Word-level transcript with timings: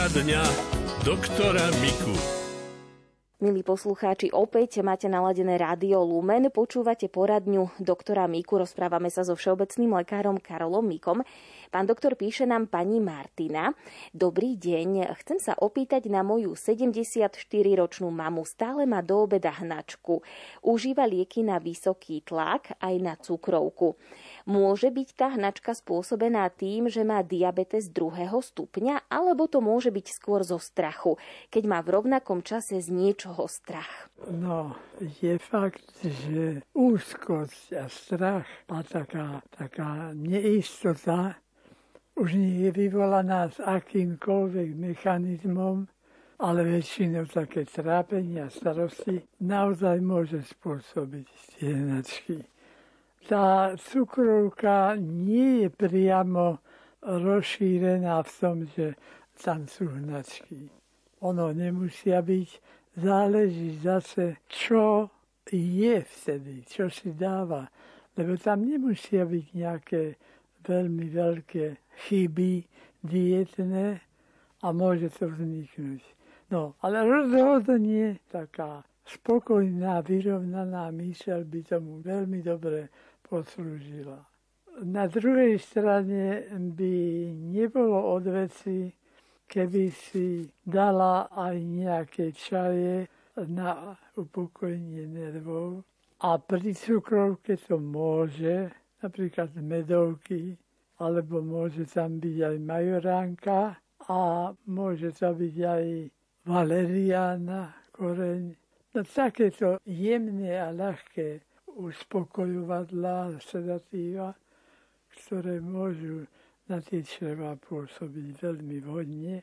Poradňa 0.00 0.40
doktora 1.04 1.68
Miku. 1.84 2.16
Milí 3.44 3.60
poslucháči, 3.60 4.32
opäť 4.32 4.80
máte 4.80 5.12
naladené 5.12 5.60
rádio 5.60 6.00
Lumen, 6.08 6.48
počúvate 6.48 7.12
poradňu 7.12 7.76
doktora 7.76 8.24
Miku, 8.24 8.56
rozprávame 8.56 9.12
sa 9.12 9.28
so 9.28 9.36
všeobecným 9.36 9.92
lekárom 10.00 10.40
Karolom 10.40 10.88
Mikom. 10.88 11.20
Pán 11.68 11.84
doktor 11.84 12.16
píše 12.16 12.48
nám 12.48 12.72
pani 12.72 12.96
Martina. 12.96 13.76
Dobrý 14.16 14.56
deň, 14.56 15.12
chcem 15.20 15.36
sa 15.36 15.52
opýtať 15.56 16.08
na 16.08 16.24
moju 16.24 16.56
74-ročnú 16.56 18.08
mamu. 18.08 18.48
Stále 18.48 18.88
má 18.88 19.04
do 19.04 19.28
obeda 19.28 19.52
hnačku. 19.52 20.24
Užíva 20.64 21.04
lieky 21.04 21.44
na 21.44 21.60
vysoký 21.60 22.24
tlak 22.24 22.72
aj 22.80 22.94
na 23.04 23.20
cukrovku. 23.20 24.00
Môže 24.50 24.90
byť 24.90 25.08
tá 25.14 25.30
hnačka 25.38 25.78
spôsobená 25.78 26.50
tým, 26.50 26.90
že 26.90 27.06
má 27.06 27.22
diabetes 27.22 27.86
druhého 27.86 28.42
stupňa, 28.42 29.06
alebo 29.06 29.46
to 29.46 29.62
môže 29.62 29.94
byť 29.94 30.06
skôr 30.10 30.42
zo 30.42 30.58
strachu, 30.58 31.14
keď 31.54 31.70
má 31.70 31.78
v 31.86 31.94
rovnakom 31.94 32.42
čase 32.42 32.82
z 32.82 32.90
niečoho 32.90 33.46
strach? 33.46 34.10
No, 34.26 34.74
je 35.22 35.38
fakt, 35.38 35.86
že 36.02 36.66
úzkosť 36.74 37.78
a 37.78 37.86
strach 37.86 38.50
a 38.66 38.82
taká, 38.82 39.38
taká 39.54 40.10
neistota 40.18 41.38
už 42.18 42.34
nie 42.34 42.66
je 42.66 42.70
vyvolaná 42.74 43.54
s 43.54 43.62
akýmkoľvek 43.62 44.68
mechanizmom, 44.74 45.86
ale 46.42 46.60
väčšinou 46.66 47.30
také 47.30 47.70
trápenia 47.70 48.50
starosti 48.50 49.22
naozaj 49.38 50.02
môže 50.02 50.42
spôsobiť 50.42 51.28
tie 51.54 51.70
hnačky. 51.70 52.42
Tá 53.28 53.76
cukrovka 53.76 54.96
nie 54.96 55.66
je 55.66 55.68
priamo 55.68 56.58
rozšírená 57.04 58.20
v 58.24 58.30
tom, 58.40 58.56
že 58.68 58.96
tam 59.40 59.64
sú 59.68 59.88
hnačky. 59.88 60.68
Ono 61.24 61.52
nemusia 61.52 62.20
byť, 62.24 62.48
záleží 62.96 63.80
zase, 63.80 64.40
čo 64.48 65.08
je 65.48 66.00
vtedy, 66.00 66.64
čo 66.68 66.88
si 66.88 67.12
dáva. 67.12 67.68
Lebo 68.16 68.36
tam 68.36 68.64
nemusia 68.64 69.24
byť 69.24 69.46
nejaké 69.56 70.02
veľmi 70.64 71.06
veľké 71.08 71.66
chyby 72.08 72.52
dietné 73.00 74.00
a 74.60 74.66
môže 74.76 75.08
to 75.16 75.32
vzniknúť. 75.32 76.04
No, 76.50 76.74
ale 76.84 77.06
rozhodne 77.06 78.20
taká 78.28 78.84
spokojná, 79.06 80.02
vyrovnaná 80.04 80.90
myseľ 80.92 81.46
by 81.46 81.60
tomu 81.64 82.04
veľmi 82.04 82.44
dobre 82.44 82.90
poslúžila. 83.30 84.26
Na 84.82 85.06
druhej 85.06 85.62
strane 85.62 86.50
by 86.50 86.94
nebolo 87.30 88.18
od 88.18 88.26
veci, 88.26 88.90
keby 89.46 89.82
si 89.94 90.50
dala 90.66 91.30
aj 91.30 91.56
nejaké 91.62 92.34
čaje 92.34 93.06
na 93.46 93.94
upokojenie 94.18 95.06
nervov. 95.06 95.86
A 96.20 96.36
pri 96.36 96.74
cukrovke 96.74 97.56
to 97.56 97.80
môže, 97.80 98.68
napríklad 99.00 99.54
medovky, 99.62 100.58
alebo 101.00 101.40
môže 101.40 101.88
tam 101.88 102.20
byť 102.20 102.36
aj 102.44 102.56
majoránka 102.60 103.58
a 104.04 104.52
môže 104.68 105.16
tam 105.16 105.40
byť 105.40 105.56
aj 105.64 105.84
valeriána, 106.44 107.72
koreň. 107.96 108.52
No 108.92 109.00
takéto 109.06 109.78
jemné 109.86 110.56
a 110.60 110.72
ľahké 110.74 111.49
uspokojovadlá, 111.80 113.40
sedatíva, 113.40 114.36
ktoré 115.16 115.64
môžu 115.64 116.28
na 116.68 116.78
tie 116.84 117.02
čreva 117.02 117.56
pôsobiť 117.56 118.26
veľmi 118.38 118.78
vhodne. 118.84 119.42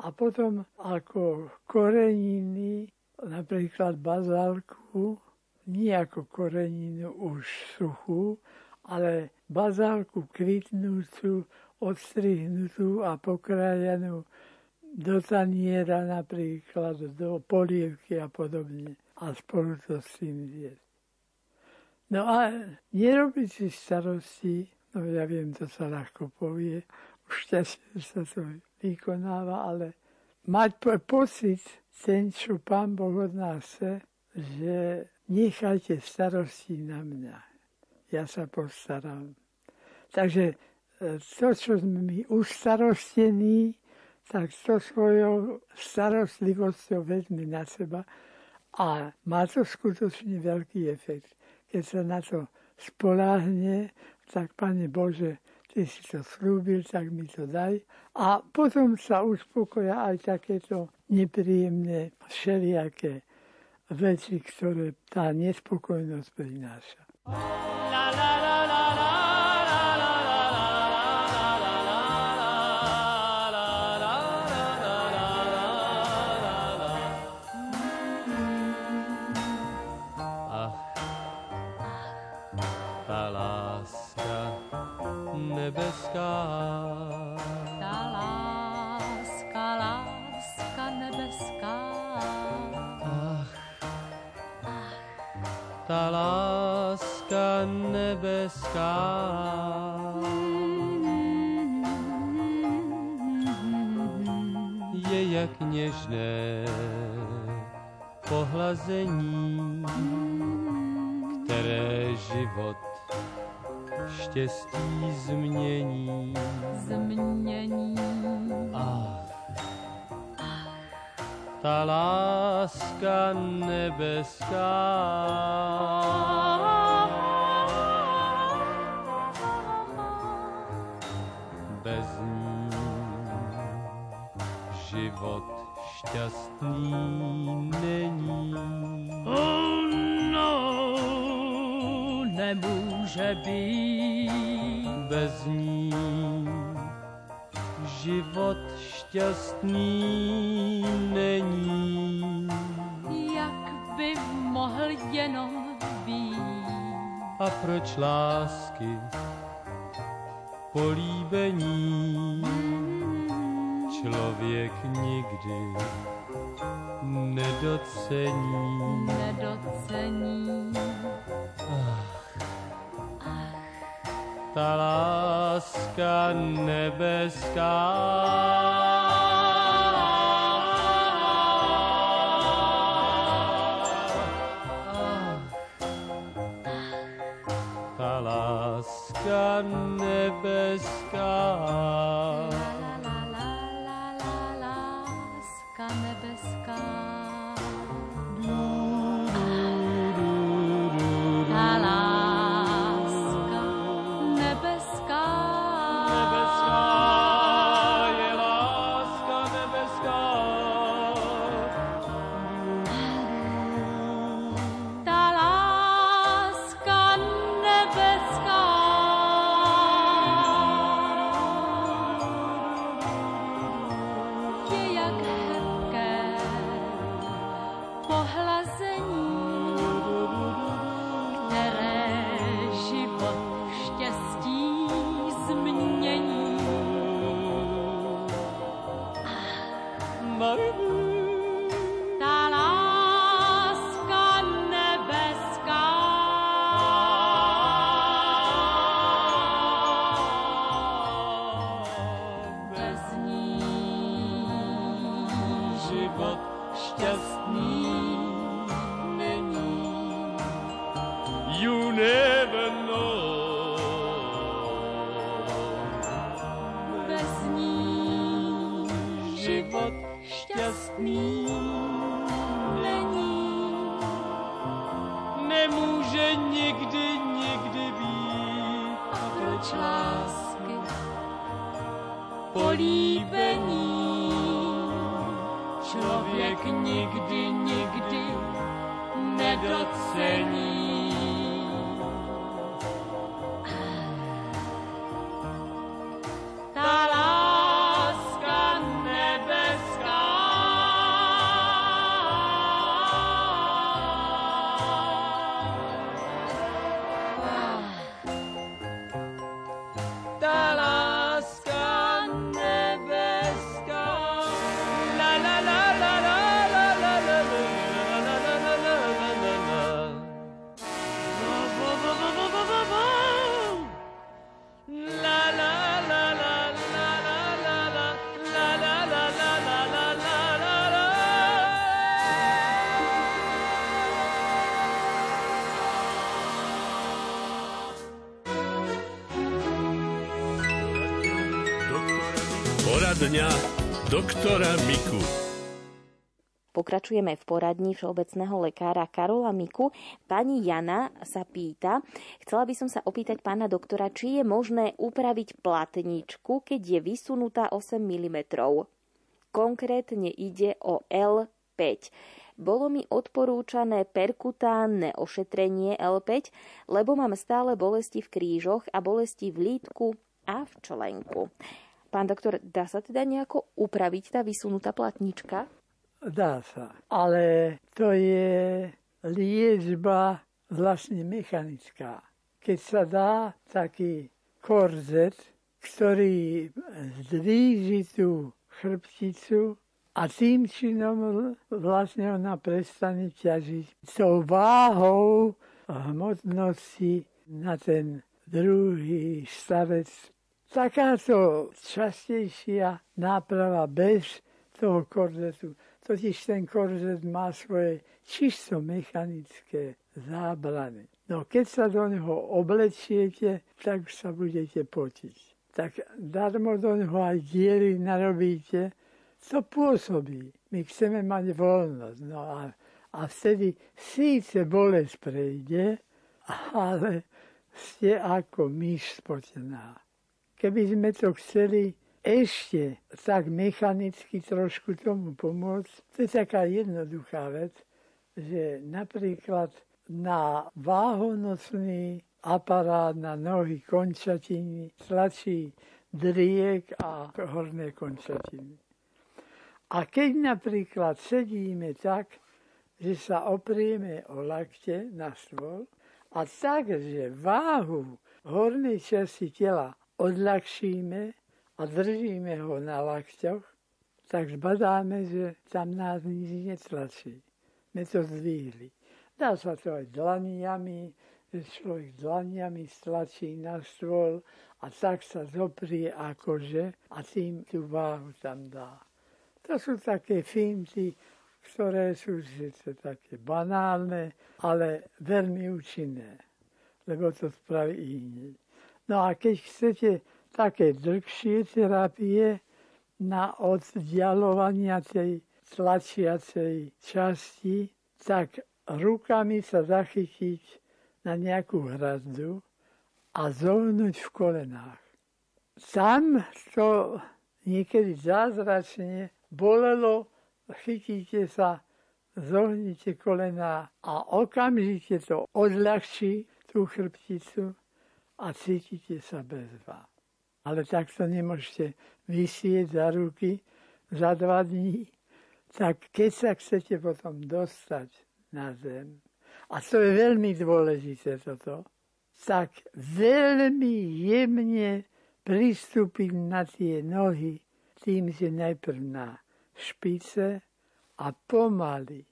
A 0.00 0.10
potom 0.10 0.64
ako 0.80 1.52
koreniny, 1.68 2.88
napríklad 3.22 4.00
bazálku, 4.00 5.20
nie 5.68 5.92
ako 5.92 6.26
koreninu 6.26 7.12
už 7.14 7.46
suchú, 7.76 8.40
ale 8.88 9.30
bazálku 9.46 10.26
kvitnúcu, 10.32 11.46
odstrihnutú 11.80 13.00
a 13.04 13.16
pokrajanú 13.16 14.24
do 14.90 15.16
taniera 15.22 16.04
napríklad, 16.04 17.16
do 17.16 17.40
polievky 17.40 18.20
a 18.20 18.28
podobne. 18.28 18.96
A 19.20 19.32
spolu 19.32 19.80
to 19.86 20.00
s 20.00 20.20
tým 20.20 20.48
zjesť. 20.48 20.89
No 22.10 22.26
a 22.26 22.50
nerobiť 22.90 23.48
si 23.48 23.66
starosti, 23.70 24.66
no 24.94 25.06
ja 25.06 25.22
viem, 25.30 25.54
to 25.54 25.70
sa 25.70 25.86
ľahko 25.86 26.34
povie, 26.34 26.82
už 27.30 27.54
ťažšie 27.54 28.02
sa 28.02 28.26
to 28.26 28.58
vykonáva, 28.82 29.70
ale 29.70 29.94
mať 30.50 30.70
po- 30.82 31.22
pocit, 31.22 31.62
ten, 32.02 32.34
čo 32.34 32.58
Pán 32.58 32.98
Boh 32.98 33.14
od 33.14 33.34
nás 33.36 33.62
chce, 33.62 34.02
že 34.34 35.06
nechajte 35.30 36.02
starosti 36.02 36.82
na 36.82 37.04
mňa. 37.06 37.38
Ja 38.10 38.26
sa 38.26 38.50
postaram. 38.50 39.38
Takže 40.10 40.44
e, 40.50 40.54
to, 41.22 41.54
čo 41.54 41.78
sme 41.78 42.02
my 42.02 42.18
ustarostení, 42.26 43.78
tak 44.26 44.50
to 44.50 44.82
svojou 44.82 45.62
starostlivosťou 45.78 47.06
vezme 47.06 47.46
na 47.46 47.62
seba 47.66 48.02
a 48.78 49.10
má 49.26 49.42
to 49.46 49.62
skutočne 49.62 50.38
veľký 50.42 50.90
efekt. 50.90 51.34
Keď 51.70 51.82
sa 51.86 52.00
na 52.02 52.18
to 52.18 52.50
spoláhne, 52.74 53.94
tak 54.26 54.54
Pane 54.58 54.90
Bože, 54.90 55.38
Ty 55.70 55.86
si 55.86 56.02
to 56.02 56.26
slúbil, 56.26 56.82
tak 56.82 57.14
mi 57.14 57.30
to 57.30 57.46
daj. 57.46 57.78
A 58.18 58.42
potom 58.42 58.98
sa 58.98 59.22
uspokoja 59.22 60.02
aj 60.10 60.34
takéto 60.34 60.90
nepríjemné 61.14 62.10
všelijaké 62.26 63.22
veci, 63.94 64.42
ktoré 64.42 64.98
tá 65.06 65.30
nespokojnosť 65.30 66.28
prináša. 66.34 67.02
La, 67.30 67.79
nebeská. 85.70 86.34
Tá 87.78 87.98
láska, 88.10 89.64
láska 89.78 90.84
nebeská. 90.98 91.78
Ach, 93.06 93.52
ach. 94.66 94.94
tá 95.86 96.02
láska 96.10 97.46
nebeská. 97.70 98.98
Je 105.10 105.20
jak 105.38 105.54
něžné 105.70 106.66
pohlazení, 108.26 109.86
které 111.46 112.14
život 112.30 112.79
štěstí 114.30 114.78
změní. 115.26 116.34
Změní. 116.74 117.94
Ach, 118.74 119.30
ta 121.62 121.84
láska 121.84 123.32
nebeská. 123.34 124.70
Bez 131.82 132.06
ní 132.20 132.70
život 134.90 135.44
šťastný 135.96 137.70
není. 137.82 138.54
Oh 139.26 139.90
no, 140.32 140.94
nemůže 142.36 143.36
být 143.44 144.19
bez 145.20 145.46
ní 145.46 145.90
život 148.00 148.56
šťastný 148.80 150.84
není. 151.12 152.48
Jak 153.34 153.72
by 153.96 154.14
mohl 154.32 154.88
jenom 155.10 155.76
být? 156.06 156.40
A 157.40 157.50
proč 157.62 157.96
lásky 157.96 158.98
políbení 160.72 162.42
člověk 164.00 164.72
nikdy 164.84 165.60
nedocení. 167.02 169.06
Nedocení. 169.06 170.69
Ta 174.54 174.76
láska 174.76 176.32
nebeská. 176.34 177.76
Člověk 285.90 286.64
nikdy, 286.64 287.52
nikdy 287.52 288.24
nedocení. 289.36 290.99
Pokračujeme 346.90 347.38
v 347.38 347.46
poradní 347.46 347.94
všeobecného 347.94 348.66
lekára 348.66 349.06
Karola 349.06 349.54
Miku. 349.54 349.94
Pani 350.26 350.58
Jana 350.66 351.14
sa 351.22 351.46
pýta, 351.46 352.02
chcela 352.42 352.66
by 352.66 352.74
som 352.74 352.90
sa 352.90 352.98
opýtať 353.06 353.46
pána 353.46 353.70
doktora, 353.70 354.10
či 354.10 354.34
je 354.34 354.42
možné 354.42 354.98
upraviť 354.98 355.62
platničku, 355.62 356.66
keď 356.66 356.82
je 356.82 356.98
vysunutá 356.98 357.70
8 357.70 357.94
mm. 357.94 358.38
Konkrétne 359.54 360.34
ide 360.34 360.74
o 360.82 361.06
L5. 361.06 362.10
Bolo 362.58 362.90
mi 362.90 363.06
odporúčané 363.06 364.02
perkutánne 364.10 365.14
ošetrenie 365.14 365.94
L5, 365.94 366.50
lebo 366.90 367.14
mám 367.14 367.38
stále 367.38 367.78
bolesti 367.78 368.18
v 368.18 368.34
krížoch 368.34 368.90
a 368.90 368.98
bolesti 368.98 369.54
v 369.54 369.78
lítku 369.78 370.18
a 370.50 370.66
v 370.66 370.74
členku. 370.82 371.54
Pán 372.10 372.26
doktor, 372.26 372.58
dá 372.58 372.90
sa 372.90 372.98
teda 372.98 373.22
nejako 373.22 373.70
upraviť 373.78 374.34
tá 374.34 374.40
vysunutá 374.42 374.90
platnička? 374.90 375.70
Dá 376.20 376.60
sa. 376.60 376.92
Ale 377.08 377.78
to 377.96 378.12
je 378.12 378.92
liečba 379.24 380.44
vlastne 380.68 381.24
mechanická. 381.24 382.20
Keď 382.60 382.78
sa 382.78 383.02
dá 383.08 383.56
taký 383.72 384.28
korzet, 384.60 385.36
ktorý 385.80 386.68
zdvíži 387.32 388.04
tú 388.12 388.52
chrbticu 388.68 389.80
a 390.12 390.28
tým 390.28 390.68
činom 390.68 391.56
vlastne 391.72 392.36
ona 392.36 392.60
prestane 392.60 393.32
ťažiť 393.32 394.04
tou 394.12 394.44
váhou 394.44 395.56
hmotnosti 395.88 397.24
na 397.48 397.80
ten 397.80 398.20
druhý 398.44 399.48
stavec. 399.48 400.12
Takáto 400.70 401.72
častejšia 401.80 403.00
náprava 403.16 403.88
bez 403.88 404.44
toho 404.76 405.02
korzetu 405.08 405.74
Totiž 406.10 406.42
ten 406.42 406.66
korzet 406.66 407.22
má 407.22 407.54
svoje 407.54 408.02
čisto 408.26 408.82
mechanické 408.82 409.94
zábrany. 410.18 411.06
No 411.30 411.46
keď 411.46 411.64
sa 411.70 411.86
do 411.86 412.02
neho 412.10 412.34
oblečiete, 412.34 413.62
tak 413.78 414.10
sa 414.10 414.34
budete 414.34 414.82
potiť. 414.90 415.38
Tak 415.70 416.02
darmo 416.18 416.74
do 416.82 416.98
neho 416.98 417.14
aj 417.14 417.46
diery 417.46 417.94
narobíte, 417.94 418.90
to 419.38 419.62
pôsobí. 419.62 420.50
My 420.74 420.82
chceme 420.82 421.22
mať 421.22 421.54
voľnosť. 421.54 422.20
No 422.26 422.42
a, 422.42 422.74
a 423.14 423.20
vtedy 423.30 423.70
síce 423.94 424.66
bolesť 424.66 425.14
prejde, 425.14 425.94
ale 426.74 427.22
ste 427.70 428.18
ako 428.18 428.66
myš 428.66 429.22
spotená. 429.22 429.94
Keby 430.58 430.90
sme 430.90 431.14
to 431.14 431.30
chceli 431.38 431.94
ešte 432.20 433.00
tak 433.24 433.48
mechanicky 433.48 434.44
trošku 434.44 434.92
tomu 435.00 435.32
pomôcť, 435.32 435.92
to 436.12 436.16
je 436.24 436.28
taká 436.28 436.68
jednoduchá 436.68 437.48
vec, 437.48 437.72
že 438.36 438.80
napríklad 438.84 439.72
na 440.10 440.68
váhonocný 440.76 442.20
aparát 442.44 443.16
na 443.16 443.36
nohy 443.36 443.80
končatiny 443.80 444.92
tlačí 444.96 445.72
driek 446.12 446.92
a 447.00 447.32
horné 447.52 447.92
končatiny. 447.92 448.76
A 449.90 450.06
keď 450.06 450.30
napríklad 450.54 451.18
sedíme 451.18 451.94
tak, 451.98 452.38
že 453.00 453.16
sa 453.16 453.48
oprieme 453.48 454.28
o 454.28 454.44
lakte 454.44 455.08
na 455.10 455.32
stôl 455.32 455.88
a 456.36 456.44
tak, 456.44 456.92
že 456.92 457.32
váhu 457.32 458.18
hornej 458.44 459.00
časti 459.00 459.50
tela 459.50 459.96
odľahšíme 460.20 461.39
a 461.80 461.88
držíme 461.88 462.60
ho 462.60 462.76
na 462.76 463.00
lakťoch, 463.00 463.64
tak 464.28 464.52
zbadáme, 464.52 465.24
že 465.24 465.56
tam 465.72 465.96
nás 465.96 466.20
nič 466.28 466.68
netlačí. 466.68 467.40
My 467.96 468.04
to 468.04 468.20
zdvihli. 468.20 468.92
Dá 469.40 469.56
sa 469.56 469.72
to 469.80 469.96
aj 469.96 470.12
dlaniami, 470.12 471.08
že 471.48 471.64
človek 471.64 472.20
dlaniami 472.20 472.84
stlačí 472.84 473.56
na 473.56 473.80
stôl 473.80 474.44
a 474.84 474.92
tak 474.92 475.24
sa 475.24 475.48
zoprie 475.48 476.12
akože 476.12 477.10
a 477.16 477.18
tým 477.24 477.64
tú 477.64 477.88
váhu 477.88 478.36
tam 478.36 478.68
dá. 478.68 479.00
To 479.64 479.80
sú 479.80 479.96
také 479.96 480.44
finty, 480.44 481.16
ktoré 481.64 482.12
sú 482.12 482.44
síce 482.44 482.92
také 483.00 483.40
banálne, 483.40 484.36
ale 484.60 485.16
veľmi 485.24 485.64
účinné, 485.72 486.36
lebo 487.08 487.32
to 487.32 487.48
spraví 487.48 487.96
iný. 487.96 488.52
No 489.08 489.24
a 489.24 489.34
keď 489.34 489.56
chcete 489.64 490.10
také 490.52 490.92
dlhšie 490.92 491.64
terapie 491.64 492.60
na 493.20 493.54
oddialovania 493.60 495.00
tej 495.04 495.44
tlačiacej 495.70 496.90
časti, 496.98 497.86
tak 498.18 498.58
rukami 498.90 499.62
sa 499.62 499.86
zachytiť 499.86 500.62
na 501.24 501.36
nejakú 501.38 501.94
hrazdu 501.94 502.58
a 503.36 503.54
zohnúť 503.54 504.16
v 504.18 504.28
kolenách. 504.34 505.02
Tam 505.78 506.42
to 506.74 507.20
niekedy 507.64 508.18
zázračne 508.18 509.30
bolelo, 509.52 510.26
chytíte 510.82 511.46
sa, 511.46 511.80
zohnite 512.34 513.14
kolená 513.14 513.90
a 514.02 514.14
okamžite 514.34 515.22
to 515.22 515.46
odľahčí 515.54 516.46
tú 516.66 516.86
chrbticu 516.86 517.74
a 518.38 518.52
cítite 518.54 519.20
sa 519.20 519.42
bezva. 519.42 520.09
Ale 520.64 520.84
takto 520.84 521.24
nemôžete 521.24 521.96
vysieť 522.28 522.92
za 522.92 523.06
ruky 523.10 523.60
za 524.10 524.34
dva 524.34 524.62
dní. 524.62 525.06
Tak 525.70 526.10
keď 526.10 526.30
sa 526.34 526.50
chcete 526.58 526.98
potom 526.98 527.40
dostať 527.46 528.10
na 528.50 528.74
zem, 528.74 529.22
a 529.70 529.78
to 529.78 530.02
je 530.02 530.10
veľmi 530.18 530.50
dôležité 530.58 531.38
toto, 531.38 531.86
tak 532.42 532.74
veľmi 532.98 534.26
jemne 534.26 535.06
pristúpiť 535.46 536.30
na 536.34 536.66
tie 536.66 536.98
nohy 537.06 537.62
tým, 538.02 538.34
že 538.34 538.50
najprv 538.50 538.98
na 538.98 539.38
špice 539.78 540.58
a 541.20 541.26
pomaly. 541.46 542.26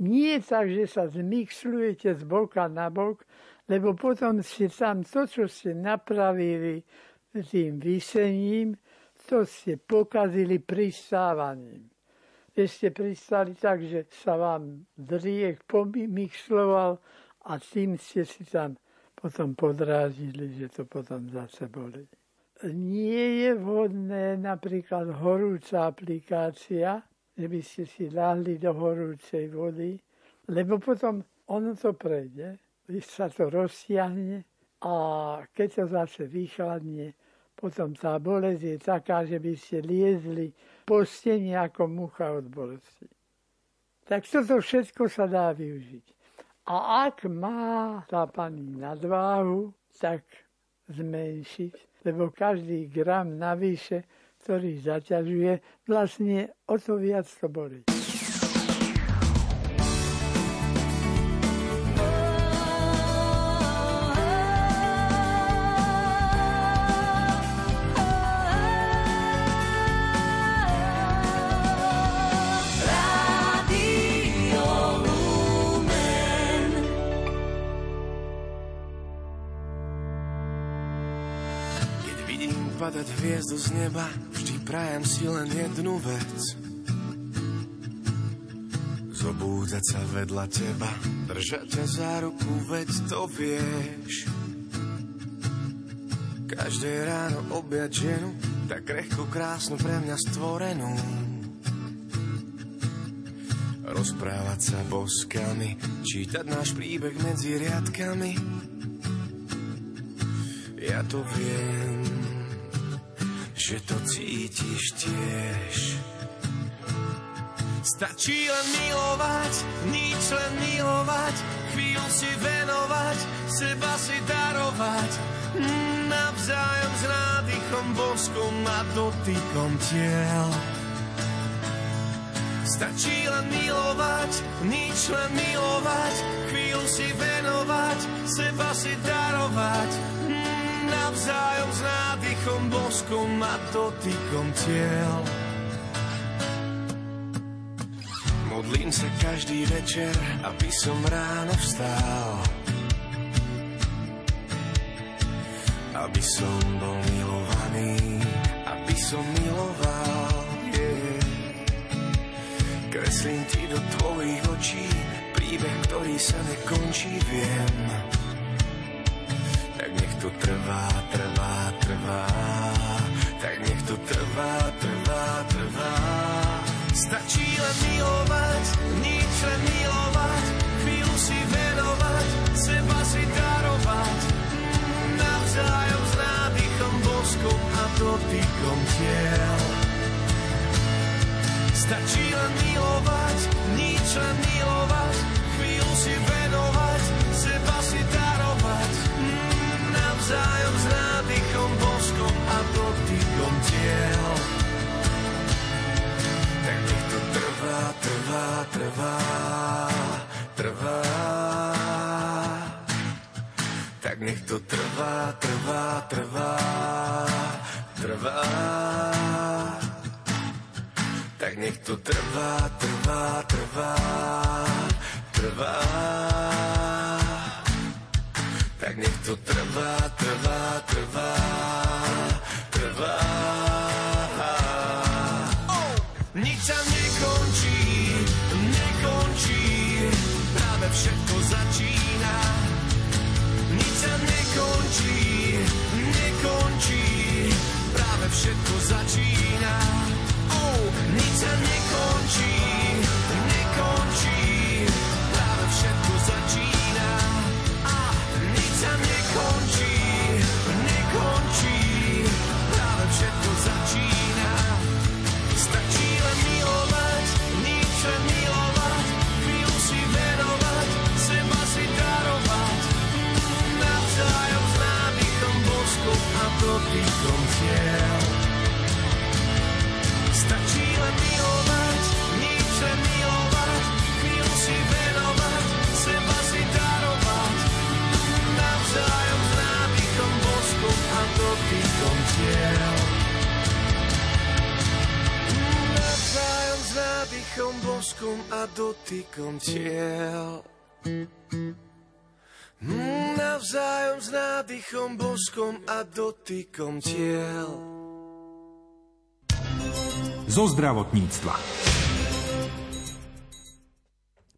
Nie 0.00 0.40
tak, 0.40 0.72
že 0.72 0.88
sa 0.88 1.04
zmixlujete 1.04 2.16
z 2.16 2.22
boka 2.24 2.64
na 2.72 2.88
bok, 2.88 3.20
lebo 3.68 3.92
potom 3.92 4.40
ste 4.40 4.72
tam 4.72 5.04
to, 5.04 5.28
čo 5.28 5.44
ste 5.44 5.76
napravili 5.76 6.80
tým 7.34 7.80
vysením, 7.80 8.76
to 9.28 9.46
ste 9.46 9.76
pokazili 9.76 10.58
pristávaním. 10.58 11.90
Keď 12.50 12.66
ste 12.66 12.88
pristali 12.90 13.54
tak, 13.54 13.82
že 13.86 14.10
sa 14.10 14.34
vám 14.34 14.84
driek 14.98 15.62
pomixloval 15.70 16.98
a 17.46 17.52
tým 17.62 17.94
ste 17.94 18.26
si 18.26 18.42
tam 18.42 18.74
potom 19.14 19.54
podrážili, 19.54 20.58
že 20.58 20.68
to 20.68 20.82
potom 20.84 21.30
zase 21.30 21.70
boli. 21.70 22.02
Nie 22.74 23.46
je 23.46 23.50
vhodné 23.54 24.36
napríklad 24.36 25.08
horúca 25.22 25.88
aplikácia, 25.88 27.00
že 27.38 27.46
by 27.48 27.60
ste 27.62 27.82
si 27.86 28.10
lahli 28.10 28.58
do 28.58 28.74
horúcej 28.74 29.48
vody, 29.48 29.96
lebo 30.50 30.76
potom 30.76 31.24
ono 31.46 31.72
to 31.78 31.94
prejde 31.94 32.58
sa 32.98 33.30
to 33.30 33.46
rozsiahne 33.46 34.42
a 34.82 34.94
keď 35.54 35.68
to 35.74 35.84
zase 35.86 36.22
vychladne, 36.26 37.14
potom 37.60 37.92
tá 37.92 38.16
bolesť 38.16 38.62
je 38.64 38.76
taká, 38.80 39.28
že 39.28 39.36
by 39.36 39.52
ste 39.52 39.84
liezli 39.84 40.48
po 40.88 41.04
stene 41.04 41.60
ako 41.60 41.84
mucha 41.92 42.32
od 42.32 42.48
bolesti. 42.48 43.04
Tak 44.08 44.24
toto 44.24 44.64
všetko 44.64 45.06
sa 45.12 45.28
dá 45.28 45.52
využiť. 45.52 46.06
A 46.72 47.04
ak 47.04 47.28
má 47.28 48.00
tá 48.08 48.24
pani 48.24 48.80
nadváhu, 48.80 49.76
tak 50.00 50.24
zmenšiť, 50.88 52.02
lebo 52.08 52.32
každý 52.32 52.88
gram 52.88 53.36
navyše, 53.36 54.08
ktorý 54.40 54.80
zaťažuje, 54.80 55.52
vlastne 55.84 56.48
o 56.64 56.80
to 56.80 56.96
viac 56.96 57.28
to 57.28 57.46
bolí. 57.46 57.99
Hviezdu 83.30 83.62
z 83.62 83.70
neba, 83.78 84.10
vždy 84.34 84.54
prajem 84.66 85.06
si 85.06 85.22
len 85.22 85.46
jednu 85.46 86.02
vec. 86.02 86.40
Zobúdzať 89.14 89.84
sa 89.86 90.02
vedľa 90.02 90.50
teba, 90.50 90.90
držať 91.30 91.66
ťa 91.70 91.84
za 91.86 92.26
ruku, 92.26 92.50
veď 92.66 92.90
to 93.06 93.30
vieš. 93.30 94.26
Každé 96.50 97.06
ráno 97.06 97.54
objať 97.54 97.90
ženu, 98.02 98.34
tak 98.66 98.90
krehko 98.90 99.22
krásnu 99.30 99.78
pre 99.78 100.02
mňa 100.02 100.16
stvorenú. 100.26 100.90
Rozprávať 103.94 104.74
sa 104.74 104.82
boskami, 104.90 105.78
čítať 106.02 106.50
náš 106.50 106.74
príbeh 106.74 107.14
medzi 107.22 107.62
riadkami. 107.62 108.34
Ja 110.82 111.06
to 111.06 111.22
viem, 111.38 112.19
že 113.70 113.78
to 113.86 113.94
cítiš 114.02 114.98
tiež. 114.98 115.78
Stačí 117.86 118.50
len 118.50 118.66
milovať, 118.74 119.54
nič 119.94 120.22
len 120.34 120.52
milovať, 120.58 121.36
chvíľu 121.70 122.08
si 122.10 122.30
venovať, 122.42 123.18
seba 123.46 123.94
si 123.94 124.18
darovať. 124.26 125.10
Navzájom 126.10 126.94
s 126.98 127.04
nádychom, 127.06 127.86
boskom 127.94 128.56
a 128.66 128.80
dotykom 128.90 129.70
tiel. 129.86 130.50
Stačí 132.66 133.30
len 133.30 133.46
milovať, 133.54 134.32
nič 134.66 134.98
len 135.14 135.30
milovať, 135.30 136.14
chvíľu 136.50 136.84
si 136.90 137.06
venovať, 137.14 137.98
seba 138.26 138.74
si 138.74 138.98
darovať 139.06 140.19
navzájom 140.90 141.70
s 141.70 141.80
nádychom, 141.80 142.62
boskom 142.70 143.30
a 143.40 143.54
dotykom 143.70 144.46
tiel. 144.66 145.14
Modlím 148.50 148.90
sa 148.92 149.06
každý 149.22 149.64
večer, 149.70 150.12
aby 150.42 150.68
som 150.74 150.98
ráno 151.06 151.54
vstal. 151.56 152.30
Aby 155.94 156.22
som 156.22 156.58
bol 156.82 156.98
milovaný, 157.14 158.20
aby 158.66 158.94
som 158.98 159.22
miloval. 159.38 160.34
Yeah. 160.74 161.24
Kreslím 162.90 163.42
ti 163.48 163.62
do 163.70 163.78
tvojich 163.96 164.42
očí 164.50 164.86
príbeh, 165.38 165.76
ktorý 165.88 166.18
sa 166.18 166.36
nekončí, 166.42 167.16
viem 167.30 168.19
to 170.20 170.28
trvá, 170.36 170.84
trvá, 171.12 171.72
trvá, 171.80 172.26
tak 173.40 173.56
nech 173.64 173.82
to 173.88 173.96
trvá, 174.04 174.54
trvá, 174.76 175.24
trvá. 175.48 175.94
Stačí 176.92 177.48
len 177.56 177.76
milovať, 177.88 178.64
nič 179.00 179.32
len 179.48 179.60
milovať, 179.64 180.44
chvíľu 180.84 181.16
si 181.16 181.38
venovať, 181.40 182.26
seba 182.52 183.00
si 183.08 183.22
darovať. 183.32 184.20
Navzájom 185.16 186.04
s 186.04 186.14
nádychom, 186.20 186.94
boskom 187.00 187.60
a 187.80 187.84
dotykom 187.96 188.78
tiel. 189.00 189.60
Stačí 191.72 192.26
len 192.28 192.52
milovať, 192.60 193.38
nič 193.72 194.06
len 194.20 194.36
milovať, 194.36 195.16
chvíľu 195.56 195.92
si 195.96 196.12
venovať, 196.12 196.79
navzájom 200.30 200.74
s 200.78 200.86
nádychom, 200.86 201.70
boskom 201.82 202.36
a 202.46 202.58
dotykom 202.70 203.54
tiel. 203.66 204.26
Tak 206.62 206.78
nech 206.86 207.02
to 207.10 207.18
trvá, 207.34 207.80
trvá, 207.98 208.46
trvá, 208.70 209.16
trvá. 210.54 210.98
Tak 214.00 214.16
nech 214.22 214.40
to 214.46 214.56
trvá, 214.70 215.34
trvá, 215.42 215.84
trvá, 216.06 216.54
trvá. 217.98 218.42
Tak 221.38 221.52
nech 221.58 221.78
to 221.82 221.96
trvá, 221.98 222.70
trvá, 222.78 223.42
trvá, 223.50 223.94
trvá 225.34 226.99
tak 228.90 228.98
nech 228.98 229.18
to 229.26 229.36
trvá, 229.36 229.96
trvá, 230.18 230.82
trvá, 230.90 231.34
trvá. 232.74 233.18
Oh! 235.70 235.94
Nič 236.34 236.58
sa 236.58 236.74
nekončí, 236.74 237.78
nekončí, 238.50 239.62
práve 240.58 240.86
všetko 240.90 241.34
začína. 241.38 242.34
Nič 243.78 243.94
sa 243.94 244.14
nekončí, 244.26 245.22
nekončí, 245.94 247.06
práve 247.94 248.26
všetko 248.26 248.74
začína. 248.90 249.74
Oh! 250.50 250.82
Nič 251.14 251.32
sa 251.38 251.52
nekončí. 251.62 252.69
Dotýkom 292.00 292.18
tiel. 292.32 292.96
Navzájom 295.92 296.80
s 296.80 296.92
nádychom, 296.96 297.74
boskom 297.84 298.38
a 298.48 298.62
dotýkom 298.72 299.54
tiel. 299.60 300.50
Navzájom 303.36 304.18
s 304.20 304.28
nádychom, 304.32 305.10
boskom 305.20 305.74
a 305.84 305.98
dotykom 306.08 307.04
tiel. 307.04 307.70
Zo 310.48 310.64
zdravotníctva. 310.72 311.79